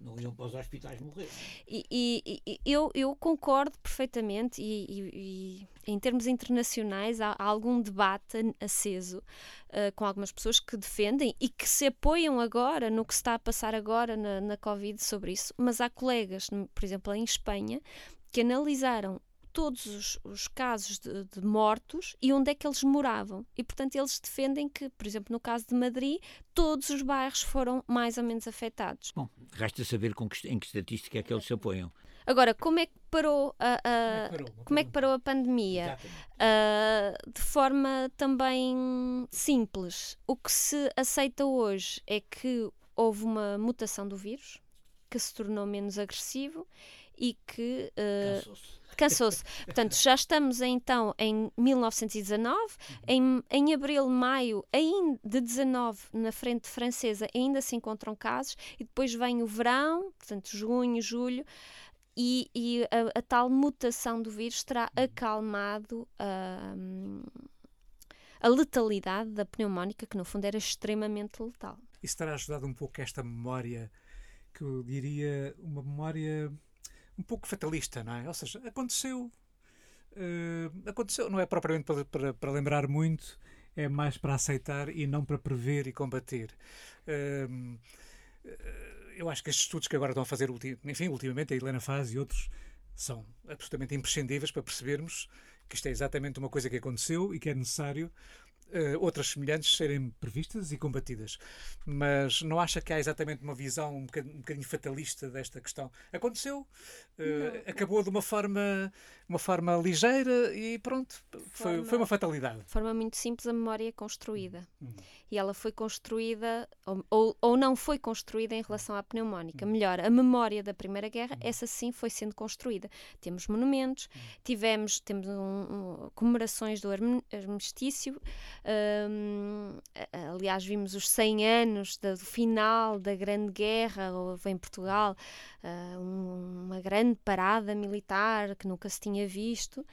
não 0.00 0.18
iam 0.20 0.32
para 0.32 0.46
os 0.46 0.54
hospitais 0.54 1.00
morrer. 1.00 1.28
E, 1.66 1.84
e, 1.90 2.42
e 2.46 2.72
eu, 2.72 2.90
eu 2.94 3.14
concordo 3.16 3.78
perfeitamente, 3.80 4.62
e, 4.62 5.10
e, 5.12 5.68
em 5.86 5.98
termos 5.98 6.26
internacionais 6.26 7.20
há, 7.20 7.34
há 7.38 7.44
algum 7.44 7.80
debate 7.80 8.54
aceso 8.60 9.18
uh, 9.18 9.92
com 9.94 10.04
algumas 10.04 10.32
pessoas 10.32 10.60
que 10.60 10.76
defendem 10.76 11.34
e 11.40 11.48
que 11.48 11.68
se 11.68 11.86
apoiam 11.86 12.40
agora 12.40 12.90
no 12.90 13.04
que 13.04 13.14
está 13.14 13.34
a 13.34 13.38
passar 13.38 13.74
agora 13.74 14.16
na, 14.16 14.40
na 14.40 14.56
Covid 14.56 15.02
sobre 15.02 15.32
isso, 15.32 15.52
mas 15.56 15.80
há 15.80 15.90
colegas, 15.90 16.48
por 16.74 16.84
exemplo, 16.84 17.14
em 17.14 17.24
Espanha, 17.24 17.80
que 18.30 18.42
analisaram 18.42 19.20
todos 19.58 19.86
os, 19.86 20.18
os 20.22 20.46
casos 20.46 21.00
de, 21.00 21.24
de, 21.24 21.44
mortos 21.44 22.14
e 22.22 22.32
onde 22.32 22.48
é 22.48 22.54
que 22.54 22.64
eles 22.64 22.84
moravam. 22.84 23.44
E, 23.56 23.64
portanto, 23.64 23.96
eles 23.96 24.20
defendem 24.20 24.68
que, 24.68 24.88
por 24.90 25.04
exemplo, 25.04 25.32
no 25.32 25.40
caso 25.40 25.66
de 25.66 25.74
Madrid, 25.74 26.20
todos 26.54 26.90
os 26.90 27.02
bairros 27.02 27.42
foram 27.42 27.82
mais 27.84 28.16
ou 28.16 28.22
menos 28.22 28.46
afetados. 28.46 29.10
Bom, 29.16 29.28
resta 29.50 29.84
saber 29.84 30.14
com 30.14 30.28
que, 30.28 30.46
em 30.46 30.60
que 30.60 30.66
estatística 30.66 31.18
é 31.18 31.24
que 31.24 31.32
eles 31.32 31.44
se 31.44 31.52
apoiam. 31.52 31.92
Agora, 32.24 32.54
como 32.54 32.78
é 32.78 32.86
que 32.86 32.92
parou 33.10 33.52
a, 33.58 33.80
a 33.82 34.28
como, 34.28 34.38
é 34.38 34.38
que 34.38 34.38
parou, 34.38 34.64
como 34.64 34.78
é 34.78 34.84
que 34.84 34.90
parou 34.90 35.12
a 35.14 35.18
pandemia? 35.18 35.98
Uh, 36.34 37.32
de 37.32 37.42
forma 37.42 38.12
também 38.16 39.26
simples. 39.28 40.16
O 40.24 40.36
que 40.36 40.52
se 40.52 40.88
aceita 40.96 41.44
hoje 41.44 42.00
é 42.06 42.20
que 42.20 42.70
houve 42.94 43.24
uma 43.24 43.58
mutação 43.58 44.06
do 44.06 44.16
vírus 44.16 44.62
que 45.10 45.18
se 45.18 45.34
tornou 45.34 45.66
menos 45.66 45.98
agressivo 45.98 46.66
e 47.18 47.36
que 47.46 47.92
uh, 47.96 48.52
cansou-se. 48.96 49.42
Portanto, 49.64 49.94
já 49.94 50.14
estamos 50.14 50.60
então 50.60 51.14
em 51.18 51.50
1919, 51.56 52.56
em, 53.06 53.42
em 53.50 53.74
abril, 53.74 54.08
maio 54.08 54.64
ainda 54.72 55.18
de 55.24 55.40
19, 55.40 56.00
na 56.12 56.32
frente 56.32 56.68
francesa, 56.68 57.26
ainda 57.34 57.60
se 57.60 57.76
encontram 57.76 58.14
casos, 58.14 58.56
e 58.78 58.84
depois 58.84 59.14
vem 59.14 59.42
o 59.42 59.46
verão, 59.46 60.12
portanto, 60.18 60.48
junho, 60.56 61.00
julho, 61.00 61.44
e, 62.16 62.50
e 62.52 62.82
a, 62.84 63.18
a, 63.18 63.22
tal 63.22 63.48
mutação 63.48 64.20
do 64.20 64.28
vírus 64.28 64.64
terá 64.64 64.90
acalmado 64.96 66.06
a, 66.18 66.74
a 68.40 68.48
letalidade 68.48 69.30
da 69.30 69.44
pneumónica, 69.44 70.04
que 70.04 70.16
no 70.16 70.24
fundo 70.24 70.44
era 70.44 70.58
extremamente 70.58 71.40
letal. 71.40 71.78
Isso 72.02 72.16
terá 72.16 72.34
ajudado 72.34 72.66
um 72.66 72.74
pouco 72.74 73.00
esta 73.00 73.22
memória, 73.22 73.88
que 74.52 74.62
eu 74.62 74.82
diria 74.82 75.54
uma 75.60 75.80
memória 75.80 76.52
um 77.18 77.22
pouco 77.22 77.48
fatalista, 77.48 78.04
não 78.04 78.14
é? 78.14 78.28
Ou 78.28 78.34
seja, 78.34 78.60
aconteceu. 78.66 79.30
Uh, 80.12 80.88
aconteceu, 80.88 81.28
não 81.28 81.40
é 81.40 81.46
propriamente 81.46 81.84
para, 81.84 82.04
para, 82.04 82.34
para, 82.34 82.50
lembrar 82.50 82.88
muito, 82.88 83.38
é 83.76 83.88
mais 83.88 84.16
para 84.16 84.34
aceitar 84.34 84.88
e 84.88 85.06
não 85.06 85.24
para 85.24 85.38
prever 85.38 85.86
e 85.86 85.92
combater. 85.92 86.50
Uh, 87.06 87.78
eu 89.16 89.28
acho 89.28 89.42
que 89.42 89.50
estes 89.50 89.64
estudos 89.64 89.88
que 89.88 89.96
agora 89.96 90.12
estão 90.12 90.22
a 90.22 90.26
fazer, 90.26 90.48
enfim, 90.84 91.08
ultimamente 91.08 91.52
a 91.52 91.56
Helena 91.56 91.80
faz 91.80 92.12
e 92.12 92.18
outros, 92.18 92.48
são 92.94 93.26
absolutamente 93.48 93.94
imprescindíveis 93.94 94.50
para 94.50 94.62
percebermos 94.62 95.28
que 95.68 95.76
isto 95.76 95.86
é 95.86 95.90
exatamente 95.90 96.38
uma 96.38 96.48
coisa 96.48 96.70
que 96.70 96.76
aconteceu 96.76 97.34
e 97.34 97.38
que 97.38 97.50
é 97.50 97.54
necessário 97.54 98.10
uh, 98.72 99.02
outras 99.02 99.28
semelhantes 99.28 99.76
serem 99.76 100.10
previstas 100.20 100.72
e 100.72 100.78
combatidas. 100.78 101.38
Mas 101.84 102.42
não 102.42 102.60
acha 102.60 102.80
que 102.80 102.92
há 102.92 102.98
exatamente 102.98 103.42
uma 103.42 103.54
visão 103.54 103.96
um 103.96 104.06
bocadinho, 104.06 104.34
um 104.34 104.38
bocadinho 104.38 104.66
fatalista 104.66 105.30
desta 105.30 105.60
questão? 105.60 105.90
Aconteceu, 106.12 106.60
uh, 106.60 107.70
acabou 107.70 108.02
de 108.02 108.08
uma 108.08 108.22
forma, 108.22 108.92
uma 109.28 109.38
forma 109.38 109.76
ligeira 109.76 110.54
e 110.54 110.78
pronto, 110.78 111.22
foi, 111.50 111.72
forma, 111.72 111.84
foi 111.84 111.98
uma 111.98 112.06
fatalidade. 112.06 112.60
De 112.60 112.70
forma 112.70 112.94
muito 112.94 113.16
simples, 113.16 113.46
a 113.46 113.52
memória 113.52 113.88
é 113.88 113.92
construída. 113.92 114.66
Uhum. 114.80 114.94
E 115.30 115.36
ela 115.36 115.52
foi 115.52 115.72
construída, 115.72 116.68
ou, 116.86 117.04
ou, 117.10 117.36
ou, 117.40 117.56
não 117.56 117.76
foi 117.76 117.98
construída 117.98 118.54
em 118.54 118.62
relação 118.62 118.96
à 118.96 119.02
pneumónica. 119.02 119.64
Uhum. 119.64 119.72
Melhor, 119.72 120.00
a 120.00 120.08
memória 120.08 120.62
da 120.62 120.72
Primeira 120.72 121.08
Guerra, 121.08 121.34
uhum. 121.34 121.48
essa 121.48 121.66
sim 121.66 121.92
foi 121.92 122.08
sendo 122.10 122.34
construída. 122.34 122.90
Temos 123.20 123.46
monumentos, 123.46 124.08
uhum. 124.14 124.20
tivemos 124.44 125.00
temos 125.00 125.26
um, 125.26 125.32
um, 125.32 126.10
comemorações 126.14 126.80
do 126.80 126.88
armistício, 126.90 128.20
um, 129.10 129.78
aliás, 130.34 130.64
vimos 130.64 130.94
os 130.94 131.08
100 131.08 131.46
anos 131.46 131.96
do 131.96 132.16
final 132.16 132.98
da 132.98 133.14
Grande 133.14 133.52
Guerra, 133.52 134.12
houve 134.12 134.50
em 134.50 134.56
Portugal 134.56 135.16
uh, 135.62 136.00
uma 136.00 136.80
grande 136.80 137.18
parada 137.24 137.74
militar 137.74 138.54
que 138.56 138.66
nunca 138.66 138.88
se 138.88 139.00
tinha 139.00 139.26
visto. 139.26 139.84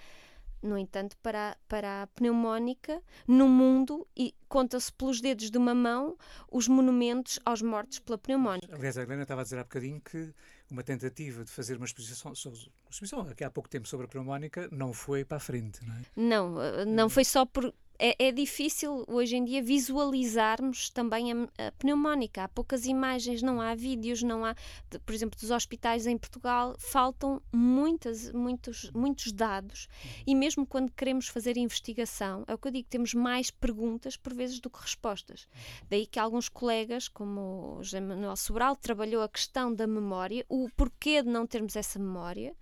No 0.61 0.79
entanto, 0.79 1.15
para, 1.21 1.55
para 1.67 2.03
a 2.03 2.07
pneumónica, 2.07 2.99
no 3.27 3.47
mundo, 3.47 4.07
e 4.17 4.33
conta-se 4.49 4.91
pelos 4.91 5.21
dedos 5.21 5.51
de 5.51 5.59
uma 5.59 5.75
mão 5.75 6.17
os 6.51 6.67
monumentos 6.67 7.39
aos 7.45 7.61
mortos 7.61 7.99
pela 7.99 8.17
pneumónica. 8.17 8.75
Aliás, 8.75 8.97
a 8.97 9.03
Helena 9.03 9.21
estava 9.21 9.41
a 9.41 9.43
dizer 9.43 9.59
há 9.59 9.63
bocadinho 9.63 10.01
que 10.01 10.33
uma 10.71 10.81
tentativa 10.83 11.43
de 11.43 11.51
fazer 11.51 11.77
uma 11.77 11.85
exposição, 11.85 12.31
uma 12.31 12.89
exposição 12.89 13.21
aqui 13.21 13.43
há 13.43 13.49
pouco 13.51 13.69
tempo 13.69 13.87
sobre 13.87 14.07
a 14.07 14.09
pneumónica 14.09 14.67
não 14.71 14.91
foi 14.91 15.23
para 15.23 15.37
a 15.37 15.39
frente, 15.39 15.85
não 15.85 15.93
é? 15.93 16.01
Não, 16.15 16.61
eh, 16.61 16.85
não 16.85 17.09
foi 17.09 17.23
só 17.23 17.45
por, 17.45 17.71
é, 17.99 18.27
é, 18.27 18.31
difícil 18.31 19.03
hoje 19.07 19.35
em 19.35 19.43
dia 19.43 19.61
visualizarmos 19.61 20.89
também 20.89 21.31
a, 21.31 21.35
a, 21.67 21.71
pneumónica. 21.73 22.43
Há 22.43 22.47
poucas 22.47 22.85
imagens, 22.85 23.41
não 23.41 23.61
há 23.61 23.73
vídeos, 23.75 24.21
não 24.21 24.45
há, 24.45 24.53
de, 24.89 24.99
por 24.99 25.13
exemplo, 25.13 25.39
dos 25.39 25.51
hospitais 25.51 26.05
em 26.05 26.17
Portugal, 26.17 26.75
faltam 26.77 27.41
muitas, 27.51 28.31
muitos, 28.31 28.89
muitos 28.91 29.31
dados 29.31 29.87
e 30.25 30.35
mesmo 30.35 30.65
quando 30.65 30.91
queremos 30.91 31.27
fazer 31.27 31.57
investigação, 31.57 32.43
é 32.47 32.53
o 32.53 32.57
que 32.57 32.67
eu 32.67 32.71
digo, 32.71 32.87
temos 32.89 33.13
mais 33.13 33.51
perguntas 33.51 34.17
por 34.17 34.33
vezes 34.33 34.59
do 34.59 34.69
que 34.69 34.81
respostas. 34.81 35.47
Daí 35.89 36.05
que 36.05 36.19
alguns 36.19 36.49
colegas, 36.49 37.07
como 37.07 37.77
o 37.77 37.83
José 37.83 37.99
Manuel 37.99 38.35
Sobral, 38.35 38.75
trabalhou 38.75 39.21
a 39.23 39.29
questão 39.29 39.73
da 39.73 39.87
memória, 39.87 40.45
o 40.49 40.69
porquê 40.75 41.21
de 41.21 41.29
não 41.29 41.47
termos 41.47 41.75
essa 41.75 41.99
memória 41.99 42.55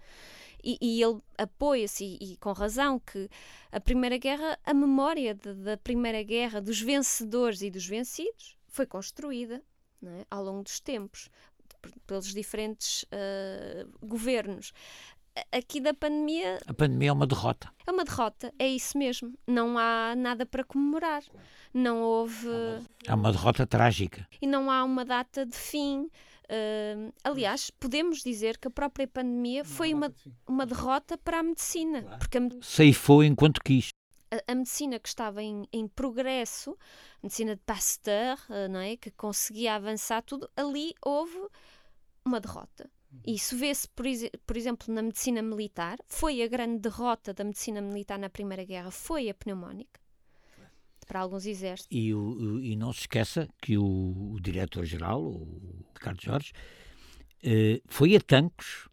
e, 0.63 0.77
e 0.81 1.03
ele 1.03 1.19
apoia-se, 1.37 2.05
e, 2.05 2.33
e, 2.33 2.37
com 2.37 2.51
razão, 2.53 2.99
que 2.99 3.29
a 3.71 3.79
Primeira 3.79 4.17
Guerra, 4.17 4.57
a 4.65 4.73
memória 4.73 5.33
de, 5.33 5.53
da 5.53 5.77
Primeira 5.77 6.23
Guerra, 6.23 6.61
dos 6.61 6.79
vencedores 6.79 7.61
e 7.61 7.69
dos 7.69 7.85
vencidos, 7.85 8.57
foi 8.67 8.85
construída 8.85 9.61
é? 10.03 10.25
ao 10.31 10.43
longo 10.43 10.63
dos 10.63 10.79
tempos, 10.79 11.29
pelos 12.07 12.33
diferentes 12.33 13.03
uh, 13.03 14.05
governos. 14.05 14.73
Aqui 15.51 15.81
da 15.81 15.95
pandemia. 15.95 16.59
A 16.67 16.73
pandemia 16.73 17.09
é 17.09 17.11
uma 17.11 17.25
derrota. 17.25 17.71
É 17.87 17.91
uma 17.91 18.05
derrota, 18.05 18.53
é 18.59 18.67
isso 18.67 18.97
mesmo. 18.97 19.33
Não 19.47 19.79
há 19.79 20.13
nada 20.15 20.45
para 20.45 20.63
comemorar. 20.63 21.23
Não 21.73 22.01
houve. 22.01 22.47
É 23.07 23.13
uma 23.15 23.31
derrota 23.31 23.65
trágica. 23.65 24.27
E 24.39 24.45
não 24.45 24.69
há 24.69 24.83
uma 24.83 25.03
data 25.03 25.43
de 25.43 25.55
fim. 25.55 26.07
Uh, 26.53 27.11
aliás, 27.23 27.71
podemos 27.71 28.21
dizer 28.21 28.59
que 28.59 28.67
a 28.67 28.71
própria 28.71 29.07
pandemia 29.07 29.65
foi 29.65 29.91
uma, 29.91 30.13
uma 30.47 30.67
derrota 30.67 31.17
para 31.17 31.39
a 31.39 31.43
medicina. 31.43 32.03
Claro. 32.03 32.19
Porque 32.19 32.37
a, 32.37 32.41
Ceifou 32.61 33.23
enquanto 33.23 33.59
quis. 33.59 33.89
A, 34.29 34.51
a, 34.51 34.55
medicina 34.55 34.99
que 34.99 35.07
estava 35.07 35.41
em, 35.41 35.63
em 35.73 35.87
progresso, 35.87 36.77
a 37.15 37.19
medicina 37.23 37.55
de 37.55 37.61
Pasteur, 37.65 38.37
uh, 38.49 38.69
não 38.69 38.79
é? 38.79 38.95
que 38.95 39.09
conseguia 39.09 39.75
avançar 39.75 40.21
tudo, 40.21 40.47
ali 40.55 40.93
houve 41.03 41.39
uma 42.23 42.39
derrota. 42.39 42.87
Uhum. 43.11 43.21
Isso 43.25 43.57
vê-se, 43.57 43.89
por, 43.89 44.05
por, 44.45 44.55
exemplo, 44.55 44.93
na 44.93 45.01
medicina 45.01 45.41
militar. 45.41 45.97
Foi 46.07 46.43
a 46.43 46.47
grande 46.47 46.77
derrota 46.77 47.33
da 47.33 47.43
medicina 47.43 47.81
militar 47.81 48.19
na 48.19 48.29
Primeira 48.29 48.63
Guerra, 48.63 48.91
foi 48.91 49.27
a 49.27 49.33
pneumónica 49.33 50.02
para 51.03 51.19
alguns 51.19 51.45
exércitos. 51.45 51.87
E, 51.91 52.13
o, 52.13 52.59
e 52.59 52.75
não 52.75 52.91
se 52.93 53.01
esqueça 53.01 53.47
que 53.61 53.77
o, 53.77 54.33
o 54.33 54.39
diretor-geral, 54.41 55.21
o 55.21 55.85
Ricardo 55.93 56.21
Jorge, 56.21 56.53
eh, 57.43 57.81
foi 57.87 58.15
a 58.15 58.21
Tancos 58.21 58.87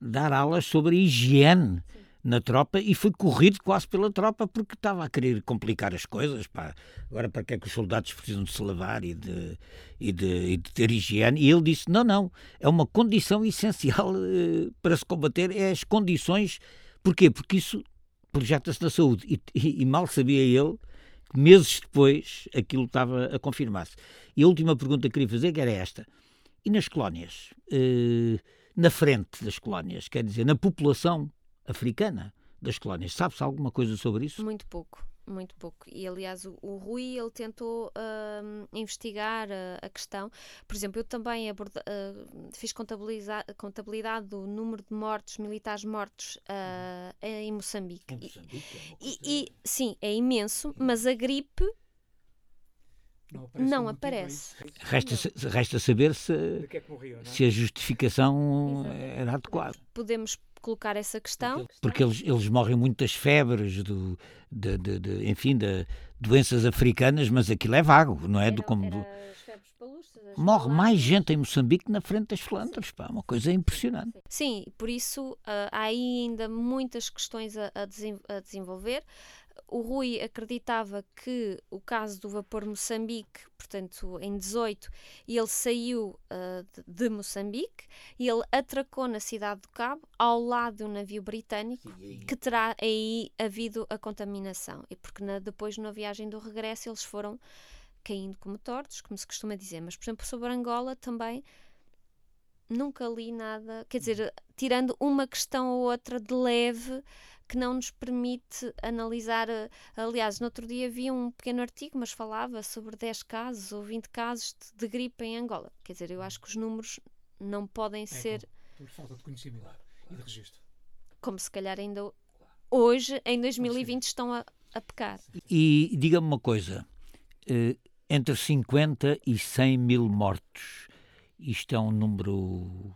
dar 0.00 0.32
aulas 0.32 0.64
sobre 0.66 0.96
higiene 0.96 1.82
Sim. 1.92 1.98
na 2.22 2.40
tropa 2.40 2.80
e 2.80 2.94
foi 2.94 3.10
corrido 3.10 3.58
quase 3.62 3.88
pela 3.88 4.10
tropa 4.12 4.46
porque 4.46 4.74
estava 4.74 5.04
a 5.04 5.10
querer 5.10 5.42
complicar 5.42 5.94
as 5.94 6.06
coisas. 6.06 6.46
Pá. 6.46 6.74
Agora, 7.10 7.28
para 7.28 7.42
que 7.42 7.54
é 7.54 7.58
que 7.58 7.66
os 7.66 7.72
soldados 7.72 8.12
precisam 8.12 8.44
de 8.44 8.52
se 8.52 8.62
lavar 8.62 9.04
e 9.04 9.14
de, 9.14 9.58
e 9.98 10.12
de, 10.12 10.26
e 10.26 10.56
de 10.56 10.72
ter 10.72 10.90
higiene? 10.90 11.40
E 11.40 11.50
ele 11.50 11.62
disse: 11.62 11.90
não, 11.90 12.04
não, 12.04 12.32
é 12.60 12.68
uma 12.68 12.86
condição 12.86 13.44
essencial 13.44 14.14
eh, 14.14 14.70
para 14.80 14.96
se 14.96 15.04
combater, 15.04 15.50
é 15.54 15.70
as 15.70 15.82
condições. 15.82 16.60
Porquê? 17.02 17.30
Porque 17.30 17.56
isso 17.56 17.82
projeta-se 18.30 18.82
na 18.82 18.90
saúde. 18.90 19.26
E, 19.28 19.40
e, 19.54 19.82
e 19.82 19.84
mal 19.84 20.06
sabia 20.06 20.42
ele 20.42 20.76
meses 21.34 21.80
depois, 21.80 22.48
aquilo 22.54 22.84
estava 22.84 23.26
a 23.26 23.38
confirmar-se. 23.38 23.96
E 24.36 24.42
a 24.42 24.46
última 24.46 24.76
pergunta 24.76 25.08
que 25.08 25.14
queria 25.14 25.28
fazer 25.28 25.58
era 25.58 25.70
esta. 25.70 26.06
E 26.64 26.70
nas 26.70 26.88
colónias? 26.88 27.54
Uh, 27.72 28.38
na 28.76 28.90
frente 28.90 29.42
das 29.42 29.58
colónias, 29.58 30.08
quer 30.08 30.22
dizer, 30.22 30.44
na 30.44 30.54
população 30.54 31.30
africana 31.66 32.34
das 32.60 32.78
colónias, 32.78 33.14
sabe-se 33.14 33.42
alguma 33.42 33.70
coisa 33.70 33.96
sobre 33.96 34.26
isso? 34.26 34.44
Muito 34.44 34.66
pouco 34.66 35.06
muito 35.26 35.54
pouco. 35.56 35.86
E 35.90 36.06
aliás, 36.06 36.44
o, 36.44 36.58
o 36.62 36.76
Rui 36.76 37.18
ele 37.18 37.30
tentou 37.30 37.88
uh, 37.88 38.68
investigar 38.72 39.48
a, 39.50 39.86
a, 39.86 39.88
questão. 39.88 40.30
Por 40.66 40.76
exemplo, 40.76 41.00
eu 41.00 41.04
também 41.04 41.48
aborda, 41.50 41.82
uh, 41.82 42.50
fiz 42.52 42.72
contabilidade 43.56 44.26
do 44.26 44.46
número 44.46 44.82
de 44.82 44.94
mortos, 44.94 45.38
militares 45.38 45.84
mortos 45.84 46.36
uh, 46.36 47.14
em 47.22 47.52
Moçambique. 47.52 48.14
Em 48.14 48.20
Moçambique 48.20 48.76
é 48.78 48.96
e, 49.00 49.18
e, 49.22 49.52
sim, 49.64 49.96
é 50.00 50.14
imenso, 50.14 50.74
mas 50.78 51.06
a 51.06 51.14
gripe 51.14 51.64
não 53.32 53.44
aparece. 53.44 53.70
Não 53.70 53.88
aparece. 53.88 54.54
Resta, 54.80 55.48
resta 55.48 55.78
saber 55.78 56.14
se, 56.14 56.32
é 56.32 56.82
morriam, 56.88 57.20
é? 57.20 57.24
se 57.24 57.44
a 57.44 57.50
justificação 57.50 58.84
era 58.86 59.34
adequada. 59.34 59.76
Podemos 59.92 60.38
colocar 60.66 60.96
essa 60.96 61.20
questão. 61.20 61.68
Porque 61.80 62.02
eles, 62.02 62.20
eles 62.24 62.48
morrem 62.48 62.74
muito 62.74 62.98
das 62.98 63.14
febres, 63.14 63.84
do, 63.84 64.18
de, 64.50 64.76
de, 64.76 64.98
de 64.98 65.30
enfim, 65.30 65.56
de 65.56 65.86
doenças 66.20 66.64
africanas, 66.64 67.30
mas 67.30 67.48
aquilo 67.48 67.76
é 67.76 67.82
vago, 67.82 68.26
não 68.26 68.40
é? 68.40 68.48
Era, 68.48 68.56
do, 68.56 68.62
como, 68.64 69.06
Morre 70.36 70.68
mais 70.68 70.98
gente 70.98 71.32
em 71.32 71.36
Moçambique 71.38 71.90
na 71.90 72.00
frente 72.00 72.28
das 72.28 72.40
Flandres, 72.40 72.90
pá, 72.90 73.06
uma 73.08 73.22
coisa 73.22 73.50
impressionante. 73.50 74.18
Sim, 74.28 74.66
por 74.76 74.90
isso 74.90 75.32
uh, 75.32 75.68
há 75.72 75.84
ainda 75.84 76.46
muitas 76.46 77.08
questões 77.08 77.56
a, 77.56 77.72
a, 77.74 78.34
a 78.36 78.40
desenvolver 78.40 79.02
o 79.68 79.80
Rui 79.80 80.20
acreditava 80.20 81.04
que 81.16 81.60
o 81.70 81.80
caso 81.80 82.20
do 82.20 82.28
vapor 82.28 82.64
Moçambique, 82.64 83.40
portanto, 83.58 84.18
em 84.20 84.36
18, 84.36 84.88
ele 85.26 85.46
saiu 85.46 86.18
uh, 86.30 86.82
de, 86.86 87.08
Moçambique 87.08 87.86
e 88.18 88.28
ele 88.28 88.42
atracou 88.52 89.08
na 89.08 89.18
cidade 89.18 89.62
do 89.62 89.68
Cabo, 89.70 90.08
ao 90.18 90.40
lado 90.40 90.76
de 90.76 90.84
um 90.84 90.88
navio 90.88 91.20
britânico, 91.20 91.90
que 92.26 92.36
terá 92.36 92.76
aí 92.80 93.30
havido 93.38 93.86
a 93.90 93.98
contaminação. 93.98 94.84
E 94.88 94.94
porque 94.94 95.24
na, 95.24 95.38
depois, 95.38 95.76
na 95.78 95.90
viagem 95.90 96.28
do 96.28 96.38
regresso, 96.38 96.88
eles 96.88 97.02
foram 97.02 97.38
caindo 98.04 98.38
como 98.38 98.56
tortos, 98.58 99.00
como 99.00 99.18
se 99.18 99.26
costuma 99.26 99.56
dizer. 99.56 99.80
Mas, 99.80 99.96
por 99.96 100.04
exemplo, 100.04 100.24
sobre 100.24 100.48
Angola 100.48 100.94
também 100.94 101.42
nunca 102.68 103.08
li 103.08 103.32
nada, 103.32 103.86
quer 103.88 103.98
dizer, 103.98 104.34
tirando 104.56 104.96
uma 104.98 105.26
questão 105.26 105.68
ou 105.70 105.90
outra 105.90 106.20
de 106.20 106.34
leve 106.34 107.02
que 107.48 107.56
não 107.56 107.74
nos 107.74 107.90
permite 107.90 108.72
analisar. 108.82 109.48
Eh, 109.48 109.70
aliás, 109.96 110.40
no 110.40 110.46
outro 110.46 110.66
dia 110.66 110.90
vi 110.90 111.10
um 111.10 111.30
pequeno 111.30 111.62
artigo, 111.62 111.98
mas 111.98 112.12
falava 112.12 112.62
sobre 112.62 112.96
10 112.96 113.22
casos 113.22 113.72
ou 113.72 113.82
20 113.82 114.08
casos 114.10 114.54
de, 114.74 114.88
gripe 114.88 115.24
em 115.24 115.36
Angola. 115.38 115.72
Quer 115.84 115.92
dizer, 115.92 116.10
eu 116.10 116.22
acho 116.22 116.40
que 116.40 116.48
os 116.48 116.56
números 116.56 117.00
não 117.38 117.66
podem 117.66 118.02
é 118.02 118.06
ser. 118.06 118.48
Por 118.76 118.88
falta 118.88 119.14
de 119.14 119.22
conhecimento 119.22 119.66
e 120.10 120.14
de 120.14 120.22
registro. 120.22 120.60
Como 121.20 121.38
se 121.38 121.50
calhar 121.50 121.78
ainda 121.78 122.12
hoje, 122.70 123.20
em 123.24 123.40
2020, 123.40 124.02
estão 124.02 124.32
a, 124.32 124.44
a 124.74 124.80
pecar. 124.80 125.20
E 125.48 125.96
diga-me 125.98 126.26
uma 126.26 126.40
coisa: 126.40 126.86
eh, 127.48 127.76
entre 128.08 128.36
50 128.36 129.20
e 129.26 129.38
100 129.38 129.78
mil 129.78 130.08
mortos, 130.08 130.88
isto 131.38 131.74
é 131.74 131.78
um 131.78 131.90
número 131.90 132.94